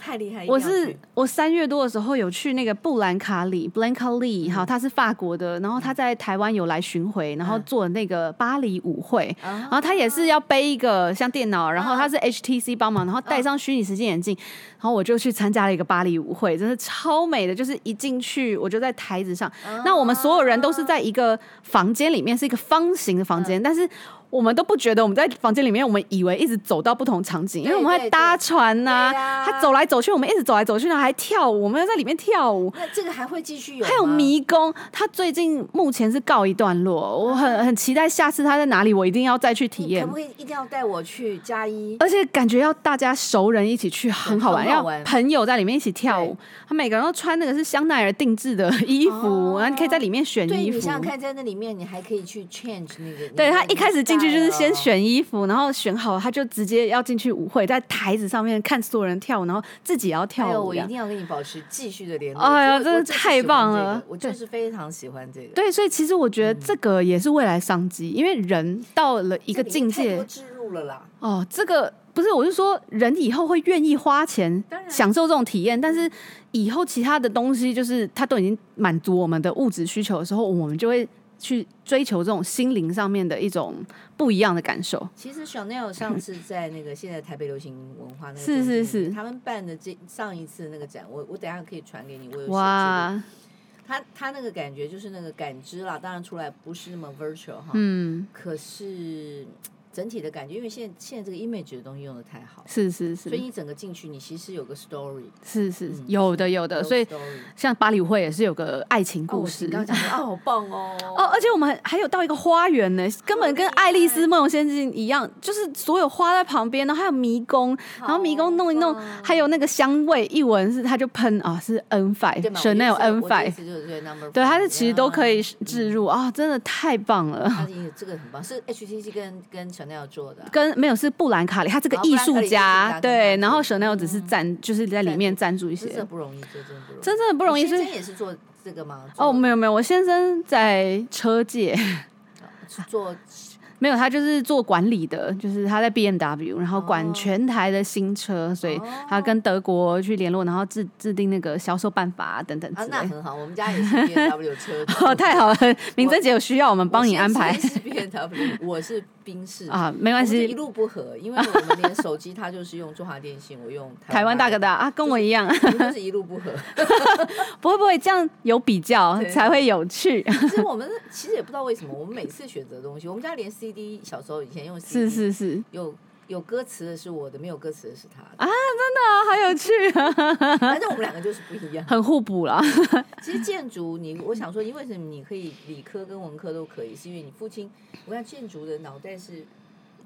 [0.03, 0.47] 太厉害！
[0.49, 14.35] 我是我三月多的时候有去那个布兰卡里 （Blanca Lee），好，他是法国的，然后他在台湾有来巡回，然后做那个巴黎舞会，然后他也是要背一个像电脑，然后他是 HTC 帮忙，然后戴上虚拟实境眼镜，
[14.79, 19.51] 然后我就去参加了一个巴黎舞会，真的超美的，就是一进去我就在台子上，
[19.85, 23.89] 那我们所有人都是在一个房间里面，是一个方形的房间，但是。
[24.31, 32.73] 我们都不觉得我们在房间里面，我们以为一直走到不同场景，因为我们会搭船呐、啊，他走来走去，我们一直走来走去，然后还跳舞，我们要在里面跳舞。
[32.77, 33.85] 那这个还会继续有？
[33.85, 40.03] 还有迷宫，他最近目前是告一段落，我很很期待下次他在哪里，我一定要再去体验。
[40.03, 41.97] 可不可以一定要带我去加一？
[41.99, 46.37] 而且感觉要大家熟人一起去，很好玩，要朋友在里面一起跳舞。
[46.69, 50.77] 他每个人都穿那个是香奈儿定制的衣服，然后你可以在里面选衣服。
[50.77, 53.29] 你想看在那里面，你还可以去 change 那个。
[53.35, 54.20] 对，他一开始进。
[54.25, 60.51] 就是先选衣服，然后选好，他就直接要进去舞会，在台子上面看所有人跳舞，然后自己也要跳舞。
[60.51, 62.41] 哎、我一定要跟你保持继续的联络。
[62.41, 64.03] 哎呀，真的太棒了！
[64.09, 65.55] 我就是非常喜欢这个。
[65.55, 71.03] 对，所以其实我觉得这个也是未来商机，因为人到了一个境界，太置入了啦。
[71.21, 76.11] 哦，这个不是，我是说人以后会愿意花钱享受这种体验，但是
[76.53, 81.09] 以后其他的东西就是它都已经满足我们的物质需求的时候，我们就会。
[81.43, 83.75] 去追求这种心灵上面的一种
[84.21, 85.09] 不一样的感受。
[85.17, 92.29] 其实 Chanel 上次在那个现在台北流行文化那个是是是他们办的这上一次那个展，我我等下可以传给你。
[92.35, 93.23] 我有哇，
[93.87, 99.47] 他他那个感觉就是那个感知啦，当然出来不是那么 virtual 哈，嗯，可是。
[99.93, 107.05] 整体的感觉，因为现在现在这个 image 的东西用的太好，是是是，所以你整个进去，你其实有个 story，是是有的有的，所以
[107.57, 109.67] 像巴黎舞会也是有个爱情故事。
[109.67, 110.97] 刚刚讲的啊，好棒哦！
[111.19, 123.53] 哦，而且我们还有到一个花园呢，根本跟《爱丽丝梦游仙境》一样，就是所有花在旁边，然后还有迷宫，然后迷宫弄一弄，还有那个香味，一闻是它就喷啊，是 N Five，Chanel N Five，
[124.31, 127.51] 对，它是其实都可以置入啊，真的太棒了。
[127.97, 129.69] 这个很棒，是 HTC 跟跟。
[129.81, 137.67] Chanel 做的，跟没有是布兰卡里，他这个艺术家对，然后 Chanel 只是赞，就是在里面赞助一些，真的不容易，这真的不容易，真的不容易。
[137.67, 139.05] 先生也是做这个吗？
[139.17, 141.75] 哦，没有没有，我先生在车界
[142.89, 143.15] 做。
[143.83, 152.89] 没有，他就是做管理的，就是他在 BMW，然后管全台的新车，哦、所以他跟德国去联络，然后制制定那个销售办法等等之类。
[152.89, 154.85] 啊，那很好，我们家也是 BMW 车。
[155.01, 155.57] 哦，太好了，
[155.97, 157.55] 明珍姐有需要，我们帮你安排。
[157.55, 166.51] 是 BMW，我是宾士啊，没关系，一路不合，因为我们连手机他就是用中华电信，我用台湾 大哥大啊，跟我一样，就是一路不合。
[167.61, 170.23] 不会不会，这样有比较才会有趣。
[170.41, 173.51] 其实我们其实也不知道为什么，我们每次选择东西，我们家连。
[173.51, 175.93] CD 小时候以前用 CD，是是是，有
[176.31, 180.57] 有歌词的是我的，没有歌词的是他的啊，真的、啊、好有趣啊！
[180.59, 182.63] 反正我们两个就是不一样，很互补啦。
[183.21, 186.95] 其实建筑，你我想说，你为什么你可以理科跟文科都可以？
[186.95, 187.69] 是因为你父亲，
[188.07, 189.45] 我看建筑的脑袋是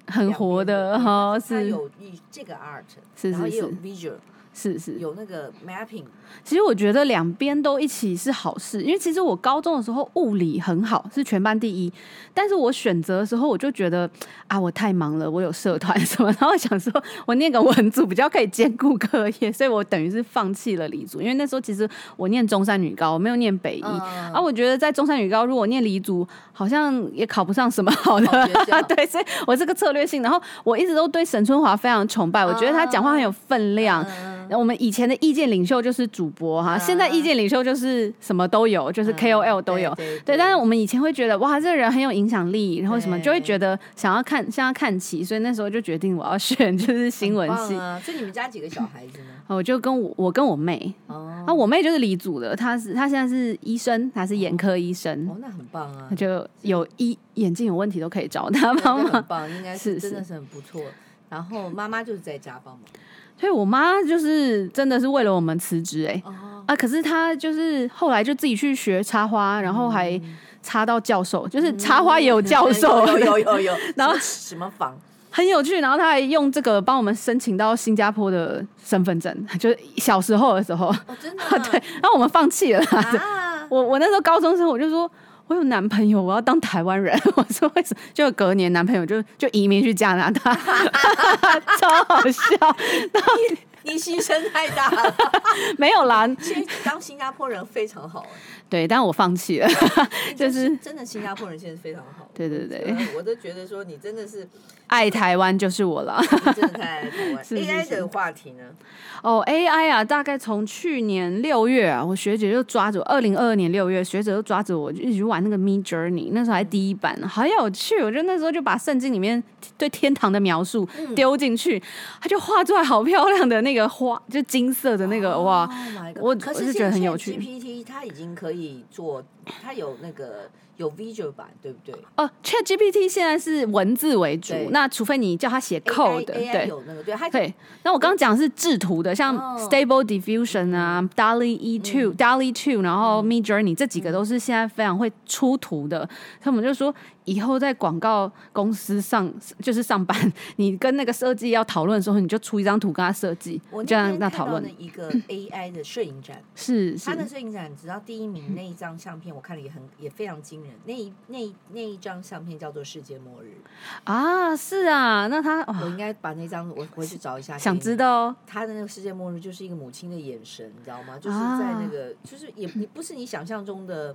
[0.06, 1.90] 很活的哈，是他有
[2.30, 2.84] 这个 art，
[3.14, 4.14] 是是是，然后也有 visual。
[4.54, 4.94] 是是。
[4.98, 6.04] 有那个 mapping，
[6.44, 11.92] 其实我觉得两边都一起是好事，因为其实我高中的时候物理很好，是全班第一，
[12.32, 14.08] 但是我选择的时候我就觉得
[14.46, 16.92] 啊，我太忙了，我有社团什么， 然后我想说
[17.26, 34.04] 我念个文组比较可以兼顾课业，所以我等于是放弃了理组，因为那时候其实我念中山女高，我没有念北一，嗯、啊，我觉得在中山女高如果念理组，好像也考不上什么好的，好 对，所以我这个策略性，然后我一直都对沈春华非常崇拜，我觉得他讲话很有分量。
[34.50, 39.94] 我们以前的意见领袖就是主播哈，现在意见领袖就是什么都有，就是 KOL 都有。
[40.24, 47.74] 对，但是我们以前会觉得哇，这个人很有影响力，然后什么就会觉得想要看，向他看齐，所以那时候就决定我要选就是新闻系。
[48.04, 49.24] 所以你们家几个小孩子呢？
[49.54, 55.28] 我就跟我我跟我妹，哦，我妹就是理组的，她是她现在是医生，她是眼科医生。
[55.28, 56.08] 哦，那很棒啊！
[56.16, 59.12] 就有医眼睛有问题都可以找她帮忙。
[59.12, 60.80] 很棒，应该是真的是很不错。
[61.28, 62.82] 然后妈妈就是在家帮忙。
[63.38, 66.22] 所以我妈就是真的是为了我们辞职哎
[66.66, 66.74] 啊！
[66.76, 70.18] 可是她就是后来就自己去学插花，然后还
[70.62, 73.72] 插到教授，就是插花也有教授，有有有有。
[73.96, 74.96] 然后什么房
[75.30, 80.94] 很有趣，然后她还用这个帮我们申请到新加坡的身份证， 就是小时候的时候。
[81.20, 82.82] 真的 对，然后我们放弃了。
[83.68, 85.10] 我我那时候高中生，我就说。
[85.46, 87.18] 我有男朋友，我要当台湾人。
[87.36, 88.00] 我说为什么？
[88.14, 90.54] 就隔年男朋友就就移民去加拿大，
[91.80, 92.76] 超好笑。
[93.86, 95.14] 你牺牲太大了，
[95.76, 96.26] 没有啦。
[96.40, 98.24] 其实当新加坡人非常好。
[98.74, 99.68] 对，但我放弃了。
[100.34, 102.28] 就是真的，新加坡人现在非常好。
[102.34, 104.44] 对对对，我都觉得说你真的是
[104.88, 106.20] 爱台湾就是我了。
[106.56, 107.44] 真的太爱台湾。
[107.46, 108.64] AI 的话题呢？
[109.22, 118.02] 哦，AI 啊，大概从去年六月啊，我学姐就抓着我，二零二二年六月，学姐就抓着我，就一直玩那个 Midjourney，那时候还第一版，好有趣。
[118.02, 119.40] 我觉得那时候就把圣经里面
[119.78, 120.84] 对天堂的描述
[121.14, 121.80] 丢进去，
[122.20, 125.70] 他就画出来好漂亮的那个花，就金色的那个哇，
[126.16, 127.34] 我我是觉得很有趣。
[127.34, 128.63] GPT 它已经可以。
[128.90, 131.94] 做，它有那个有 visual 版，对不对？
[132.16, 137.54] 哦，Chat GPT 现在是文字为主，那除非你叫它写 code，对，有那个对，对。
[137.82, 146.08] 那我刚刚讲的是制图的，像 Stable Diffusion 啊，DALL-E E Two、DALL-E Two，然后 Midjourney 这几个都是现在非常会出图的。
[146.40, 146.94] 他们就说。
[147.24, 154.64] 以后在广告公司上 就是上班， 你跟那个设计要讨论的时候，你就出一张图跟他设计，这样那讨论。
[154.78, 160.72] 一个 AI 的摄影展，是他的摄影展，只要第一名那一张相片，我看了也很也非常惊人。
[160.84, 161.38] 那一那
[161.72, 163.46] 那一张相片叫做《世界末日》
[164.04, 171.18] 啊，是啊，那他我应该把那张我回去找一下，想知道他的那个世界末日就是一个母亲的眼神，你知道吗？
[171.18, 174.14] 就是在那个，就是也你不是你想象中的。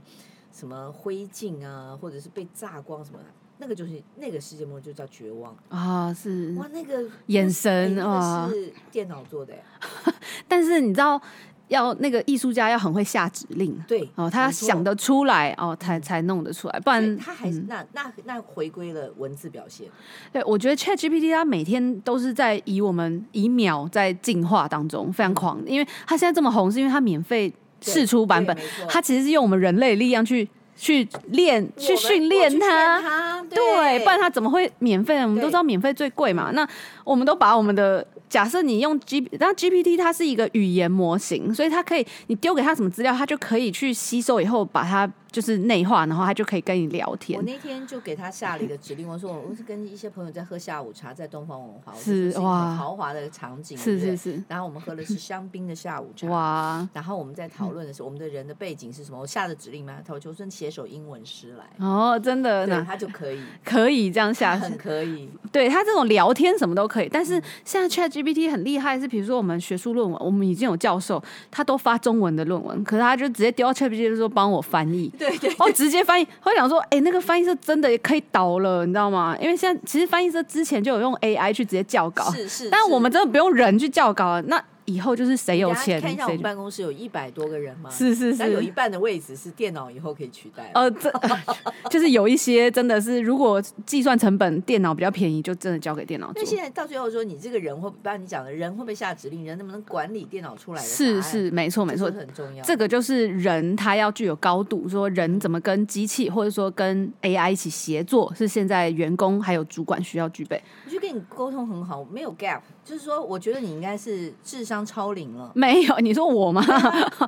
[0.52, 3.26] 什么灰烬啊，或者是被炸光什么的，
[3.60, 6.14] 那个就是那个世界末日就叫绝望啊！
[6.14, 9.62] 是哇，那个眼神啊，是电脑做的呀。
[10.48, 11.22] 但是你知道，
[11.68, 19.88] 要那个艺术家要很会下指令，对哦，他想得出来哦，才才弄得出来，不然他还是那那那回归了文字表现。
[20.34, 27.54] 对，我觉得 ChatGPT 它每天都是在以我们以秒在进化当中，非常狂，因为它现在这么红，是因为它免费。
[27.82, 28.56] 释出版本，
[28.88, 35.22] 它其实是用我们人类力量去去练、去训练它，对，不然它怎么会免费？
[35.22, 36.52] 我们都知道免费最贵嘛。
[36.54, 36.68] 那
[37.10, 38.06] 我们都把我们的。
[38.30, 47.40] 假设你用 G，那 GPT 它是一个语言模型，所以它可以，你丢给它什么资料，它就可以去吸收，以后把它就是内化，然后它就可以跟你聊天。
[47.40, 54.44] 我那天就给他下了一个指令，我说我是跟一些朋友在喝下午茶，在东方文化，是哇，豪华的场景，是是是。
[54.48, 56.88] 然后我们喝的是香槟的下午茶，哇。
[56.94, 61.66] 然后我们在讨论的是我们的人的背景是什么，我下的指令嘛，投求生写首英文诗来。
[61.84, 65.28] 哦，真的，那他就可以，可以这样下， 很可以。
[65.52, 76.28] 对他这种聊天什么都可以，但是现在 Chat GPT 很厉害，是比如说我们学术论文，我们已经有教授，他都发中文的论文，可是他就直接丢到 ChatGPT 说帮我翻译， 对对，哦，直接翻译。
[76.42, 79.38] 会想说，哎、欸，那个翻译社真的也可以倒了，你知道吗？
[79.40, 84.60] 因为现在其实翻译社之前就有用 AI 去直接校稿，是是，但我们真的不用人去校稿，那。
[84.90, 86.02] 以后就是谁有钱。
[86.02, 87.90] 看一下我们办公室有一百多个人吗？
[87.90, 90.72] 是是是，有一半的位置是电脑以后可以取代。
[90.74, 91.12] 呃，这
[91.90, 96.42] 就是有一些真的是，如果计算成本电脑比较便宜，就真的交给电脑做。
[96.42, 99.46] 那现在到最后说，你这个人会，不然你讲的人会不会下指令？
[99.46, 100.88] 人能不能管理电脑出来的？
[100.88, 102.64] 是是，没错没错，很重要。
[102.64, 110.62] 这个就是人他要具有高度，说人怎么跟机器或者说跟 AI 一起协作，是现在员工还有主管需要具备。
[110.86, 112.62] 我觉得跟你沟通很好，没有 gap。
[112.86, 115.52] 就是说，我觉得你应该是智商超龄了。
[115.54, 116.62] 没有，你说我吗？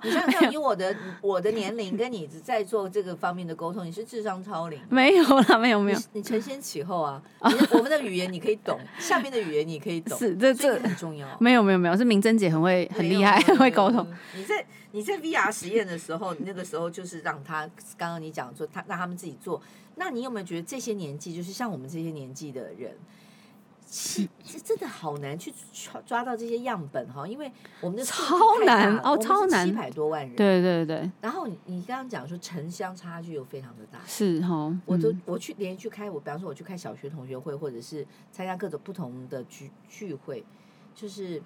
[0.04, 4.80] 你想想看，以我的我的年龄跟你在做这个方面的沟通，你是智商超龄。
[4.90, 6.00] 没有啦，没有没有。
[6.14, 7.22] 你承先启后啊！
[7.72, 11.28] 我们的语言你可以懂，下面的语言你可以懂，是这这很重要。
[11.40, 14.08] 没有没有没有，是明珍姐很会很厉害，很 会沟通。
[14.36, 19.62] 你在你在 VR 实验的时候，那个时候就是让他刚刚你讲说他让他们自己做。
[19.96, 22.96] 那你有没有觉得这些年纪，就是像我们这些年纪的人？
[23.92, 31.12] 七，这真的好难去抓抓到这些样本哈，因为我们的超难哦，超难，七百多万人，对对对。
[31.20, 40.46] 然后你刚刚讲说城乡差距又非常的大，是哈、哦，我都我去连续开我，比方说我去开小学同学会，或者是参加各种不同的聚聚会，
[40.96, 41.44] 就是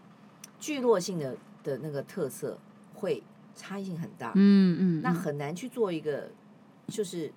[0.59, 2.59] 聚落性的的那个特色
[2.93, 3.23] 会
[3.55, 6.29] 差异性很大，嗯嗯，那很难去做一个
[6.89, 7.33] 就是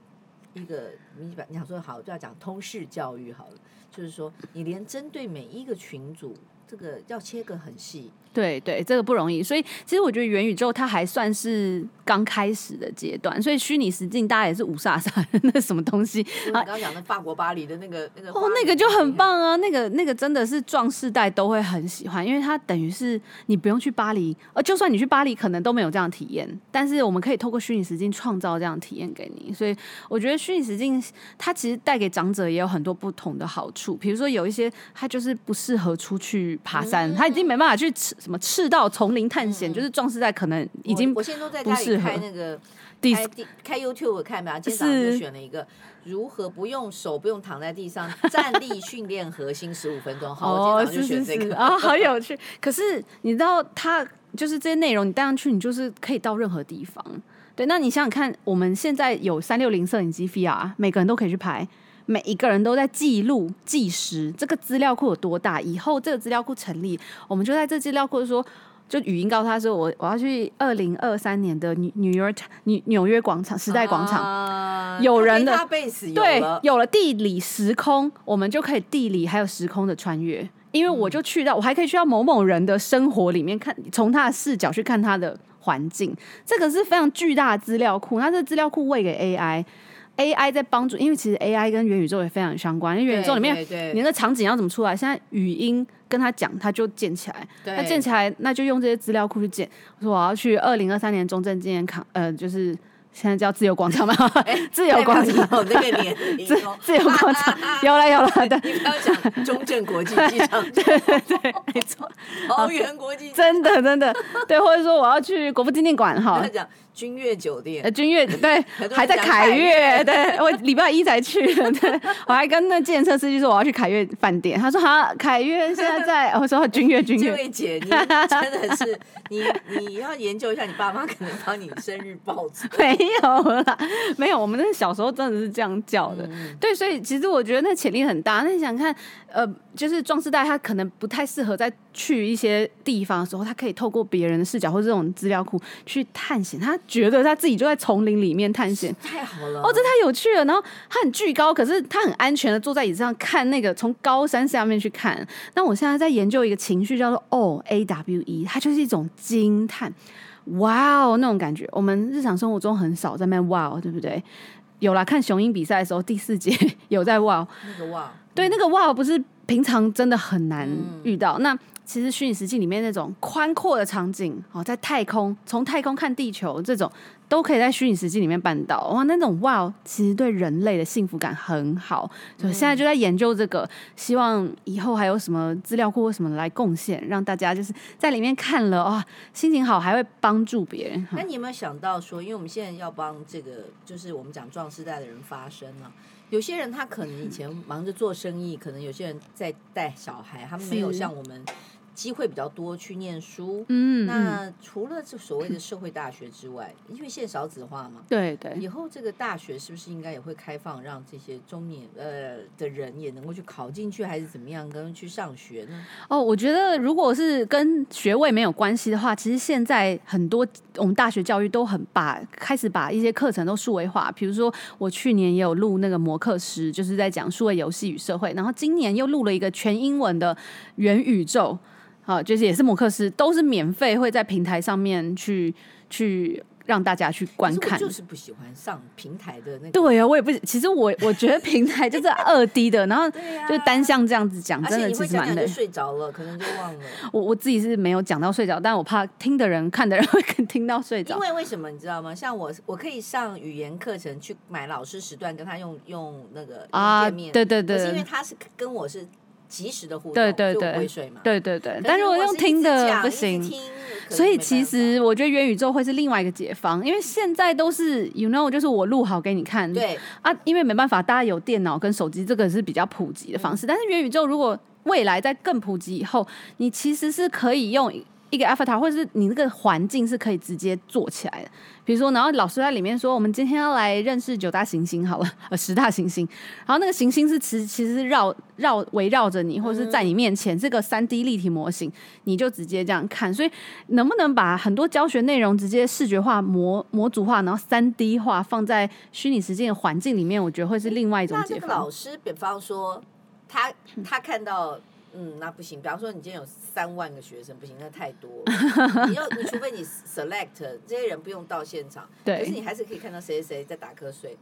[0.61, 3.55] 一个你把你想说好就要讲通识教育好了。
[3.91, 6.37] 就是说，你连针对每一个群组，
[6.67, 8.13] 这个要切割很细。
[8.33, 9.43] 对对，这个不容易。
[9.43, 16.24] 所以其实我觉得元宇宙它还算是刚开始的阶段，所以虚拟实境大家也是五煞煞那什么东西。
[16.49, 29.53] 我刚刚讲的法国巴黎的那个那个哦，那个就很棒啊，那个那个真的是壮世代都会很喜欢，因为它等于是你不用去巴黎，呃，就算你去巴黎可能都没有这样体验，但是我们可以透过虚拟实境创造这样体验给你。
[29.53, 29.76] 所以
[30.09, 31.03] 我觉得虚拟实境
[31.37, 38.14] 它其实带给长者也有很多不同的好处，比如说有一些他就是不适合出去爬山，他已经没办法去吃。
[38.19, 41.14] 什么赤道丛林探险，嗯、就是壮士在可能已经。
[41.14, 42.59] 我现在都在家里开那个
[43.01, 43.27] 开
[43.62, 45.66] 开 YouTube 看吧，今天早上就选了一个
[46.05, 50.35] 如何不用手不用躺在地上 站立训练核心十五分钟。
[50.35, 52.39] 好，哦、我今天早上就选这个啊、哦，好有趣。
[52.61, 54.07] 可是你知道，它
[54.37, 57.05] 就是这些内容，你带上去，你就是可以到任何地方。
[57.55, 61.66] 对，那你想想看，我们现在有三六零摄影机 VR，每个人都可以去拍。
[62.11, 65.61] 每一个人都在记录、计时，这个资料库有多大？
[65.61, 66.99] 以后这个资料库成立，
[67.29, 68.43] 我们就在这资料库说，
[68.89, 72.35] 就语音告诉他说，我我要去二零二三年的纽纽约
[72.65, 75.55] 纽纽约广场、时代广场，啊、有人的
[76.15, 89.63] 对，有了地理时空，我们就可以地理还有时空的穿越，因为我就去到，我还可以去到某某人的生活里面看，从他的视角去看他的环境，这个是非常巨大的资料库，那这资料库喂给 AI。
[90.19, 92.95] AI 在帮助，因为其实 AI 跟元宇宙也非常相关。
[93.01, 93.57] 因为元宇宙里面，
[93.95, 94.95] 你那个场景要怎么出来？
[94.95, 97.49] 现在语音跟他讲，他就建起来。
[97.64, 99.69] 那建起来，那就用这些资料库去建。
[100.01, 102.77] 我说我要去二零二三年中正纪念堂，呃，就是。
[103.11, 104.14] 现在叫自由广场吗？
[104.71, 106.14] 自由广场，那个年
[106.47, 108.61] 自自由广场， 有了有了的。
[108.62, 112.09] 你不要讲中正国际机场，对对对，没错。
[112.47, 114.14] 桃园国际，真的真的，
[114.47, 116.41] 对，或者说我要去国父纪念馆哈。
[116.99, 127.30] 讲君悦酒店，呃，君悦对，还在凯悦， 对我礼拜一才去的，对， 我还跟那计程车司机说我要去凯悦饭店，他说好，凯悦现在在，我说君悦君悦。
[127.30, 129.44] 这位姐，你真的是你
[129.78, 132.68] 你要研究一下，你爸妈可能帮你生日报错。
[132.78, 133.78] 没有啦，
[134.16, 138.42] 没有，我们那小时候真的是这样叫的，嗯、对，所以其实我觉得那潜力很大。
[138.42, 138.94] 那你想看，
[139.30, 139.46] 呃，
[139.79, 146.59] 就是壮士代他可能不太适合在去一些地方的时候，他可以透过别人的视角或者这种资料库去探险。
[146.59, 150.45] 他觉得他自己就在丛林里面探险，太好了，哦，这太有趣了。
[150.45, 150.61] 然后
[150.91, 155.24] 他很巨高，可是他很安全的坐在椅子上看那个从高山下面去看。
[155.55, 159.95] 那我现在在研究一个情绪，叫做 O A W E，它就是一种惊叹。
[160.59, 164.22] 哇哦，那种感觉，我们日常生活中很少在那哇哦，对不对？
[164.81, 166.57] 有啦，看雄鹰比赛的时候，第四节
[166.89, 170.68] 有在哇哦，那个哇，对，那个哇哦不是平常真的很难
[171.03, 171.39] 遇到。
[171.39, 171.59] 嗯、那
[171.89, 176.93] 其实虚拟实境里面那种宽阔的场景，哦，在太空，从太空看地球这种。
[177.28, 179.03] 都可以在虚拟实境里面办到哇！
[179.03, 182.11] 那种哇，其实对人类的幸福感很好。
[182.39, 191.07] 所以现在就在研究这个，希望以后还有什么资料库或什么来贡献，让大家就是在里面看了哇，心情好，还会帮助别人。
[191.12, 195.93] 那你有没有想到说，因为我们现在要帮这个，就是我们讲壮世代的人发声呢？
[196.30, 201.45] 有些人他可能以前忙着做生意，可能有些人在带小孩，他们没有像我们。
[201.99, 215.84] 机会比较多去念书，嗯，那除了这所谓的社会大学之外， 因为现在少子化嘛，对对，以后这个大学是不是应该也会开放，让这些中年呃的人也能够去考进去，还是怎么样，跟去上学呢？
[216.09, 220.46] 哦，我觉得如果是跟学位没有关系的话，其实现在很多
[220.76, 230.36] 我们大学教育都很把开始把一些课程都数位化，比如说我去年也有录那个模课师，就是在讲数位游戏与社会，然后今年又录了一个全英文的
[230.76, 231.59] 元宇宙。
[232.09, 235.55] 啊，就是也是摩克斯，都是免费会在平台上面去
[235.91, 237.79] 去让大家去观看。
[237.79, 239.71] 就是不喜欢上平台的那个。
[239.71, 243.11] 对啊，我也不，其实我我觉得平台就是 二 D 的，然后
[243.47, 245.47] 就单向这样子讲，真的其实蛮累。
[245.47, 246.81] 睡着了，可能就忘了。
[247.13, 251.15] 我我自己是没有讲到睡着，但我怕听的人、看的人 会听到睡着。
[251.17, 252.15] 因为为什么你知道吗？
[252.15, 256.67] 像我，我可以上语言课程去买老师时段，跟他用用那个。
[256.71, 259.07] 啊，对对对，是因为他是跟我是。
[259.49, 260.88] 及时的互动，对对对，
[261.22, 261.80] 对对对。
[261.82, 263.42] 但是我用听的不行，
[264.09, 269.72] 所以其实我觉得元宇宙会是另外一个解方，因为现在都是 you know，就是我录好给你看。
[269.72, 273.66] 对啊，因为没办法，大家有电脑跟手机，这个是比较普及的方式。
[273.66, 276.26] 但是元宇宙如果未来在更普及以后，
[276.59, 277.92] 你其实是可以用。
[278.31, 281.51] 一个 avatar，或者是你那个环境是可以直接做起来的。
[281.85, 286.29] 比如说，然后老师在里面说：“我们今天要来认识九大行星，好了，呃，十大行星。”
[286.66, 291.91] 然后那个行星是其实其实是绕绕围绕着你，或者是在你面前，嗯、这个三 D 立体模型，
[292.24, 293.33] 你就直接这样看。
[293.33, 293.51] 所以，
[293.87, 300.43] 能不能把很多教学内容直接视觉化、模模组化，然后三 D 化，放在虚拟实践的环境里面？
[300.43, 301.68] 我觉得会是另外一种解法。
[301.68, 303.03] 老师，比方说，
[303.49, 303.72] 他
[304.05, 304.79] 他看到。
[305.15, 305.81] 嗯，那不行。
[305.81, 308.31] 比方说，你今天有三万个学生，不行，那太多。
[309.09, 310.49] 你要，你除非你 select
[310.87, 314.37] 这些人不用到现场，对，可是你还是可以看到谁谁谁在打瞌睡，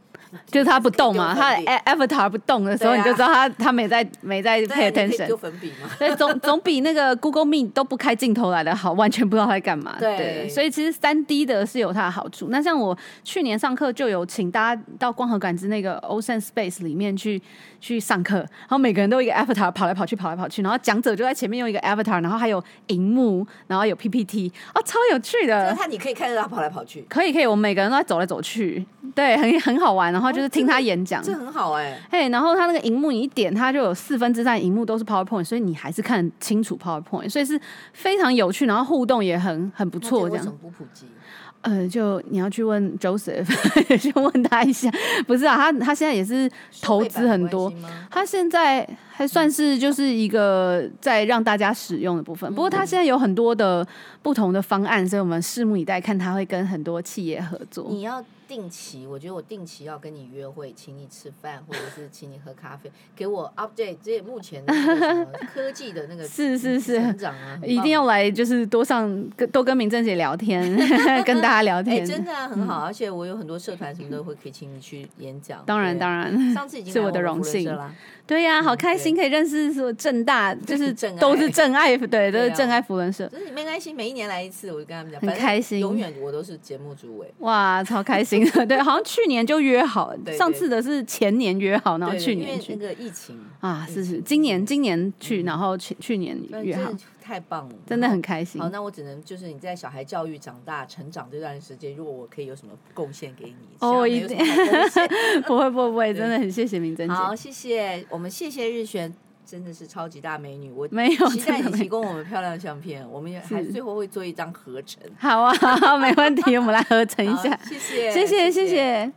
[0.45, 5.27] 就是他不动嘛，他的 avatar 不动的时候，你就知道他他没在没在 pay attention。
[5.27, 9.95] 丢粉笔嘛，对，总 总比那个 Google Meet 都不开镜头来的好，完全不知道他在干嘛。
[9.99, 12.47] 对，所以其实三 D 的是有它的好处。
[12.49, 17.41] 那像我去年上课就有请大家到光合感知那个 Ocean Space 里面去
[17.79, 20.56] 去上课，然后每个人都有一个 avatar 跑来跑去，跑来跑去。
[20.61, 25.73] 然后讲者就在前面用一个 avatar，然后还有荧幕，然后有 PPT，哦，超有趣的。
[25.73, 27.05] 他你可以看着他跑来跑去。
[27.09, 28.85] 可以可以，我们每个人都在走来走去，
[29.15, 30.11] 对，很很好玩。
[30.11, 32.01] 然后就是听他演讲，哦、这，很好哎、欸。
[32.11, 37.59] 嘿，然后他那个荧幕你一点，他就有四分之三荧幕都是 PowerPoint，所以你还是看清楚 PowerPoint，所以是
[37.93, 40.29] 非常有趣，然后互动也很很不错。
[40.29, 40.45] 这样。
[40.61, 41.05] 不普及？
[41.67, 43.45] 呃，就你要去问 Joseph，
[43.99, 44.89] 去问他一下。
[45.25, 46.49] 不是啊，他他现在也是
[46.81, 47.71] 投资很多，
[48.09, 48.87] 他现在。
[49.17, 53.83] 还算是就是一个在让大家使用的部分，不过他现在有很多的
[54.21, 57.87] 不同的方案，所以我们拭目以待，看他会跟很多企业合作。
[57.89, 64.73] 你要定期，我觉得我定期要跟你约会，请你吃饭，或者是请你喝咖啡， 给我 update 这目前的
[65.53, 66.97] 科技的那个是是是。
[66.99, 70.63] 成长啊，一定要来就是多上跟多跟明珍姐聊天，
[71.25, 77.75] 跟大家聊天，欸、真的、啊、很好，而且我有很多社团什么都会可以请你去演讲，当然当然，上次已经是我的荣幸。
[77.75, 77.93] 啦。
[78.27, 83.25] 对呀、啊，好开心可以认识说正大，就是 都是正爱， 对，都是正爱福伦社。
[83.29, 87.33] 就是没关系，每一年来一次，我就跟他们讲，很开心，永远我都是节目主委。
[87.39, 92.75] 哇，超开心的， 对，好像去年就约好，上次的是前年约好，然后去年去。
[92.75, 96.91] 那个疫情啊，是是，今年今年去，然后去去年约好。
[97.27, 98.61] 太棒了，真的很开心。
[98.61, 104.37] 好，那我只能就是你在小孩教育长大成长这段时间，如果我可以有什么贡献给你，哦，一定
[105.45, 107.13] 不会不会不会，真的很谢谢明珍姐。
[107.13, 109.13] 好，谢谢我们谢谢日璇，
[109.45, 110.71] 真的是超级大美女。
[110.71, 115.03] 我没有期待你提供我们漂亮的相片，我们也还最后会做一张合成。
[115.17, 117.59] 好啊， 好，没问题，我们来合成一下。
[117.65, 119.11] 谢谢，谢谢，谢谢。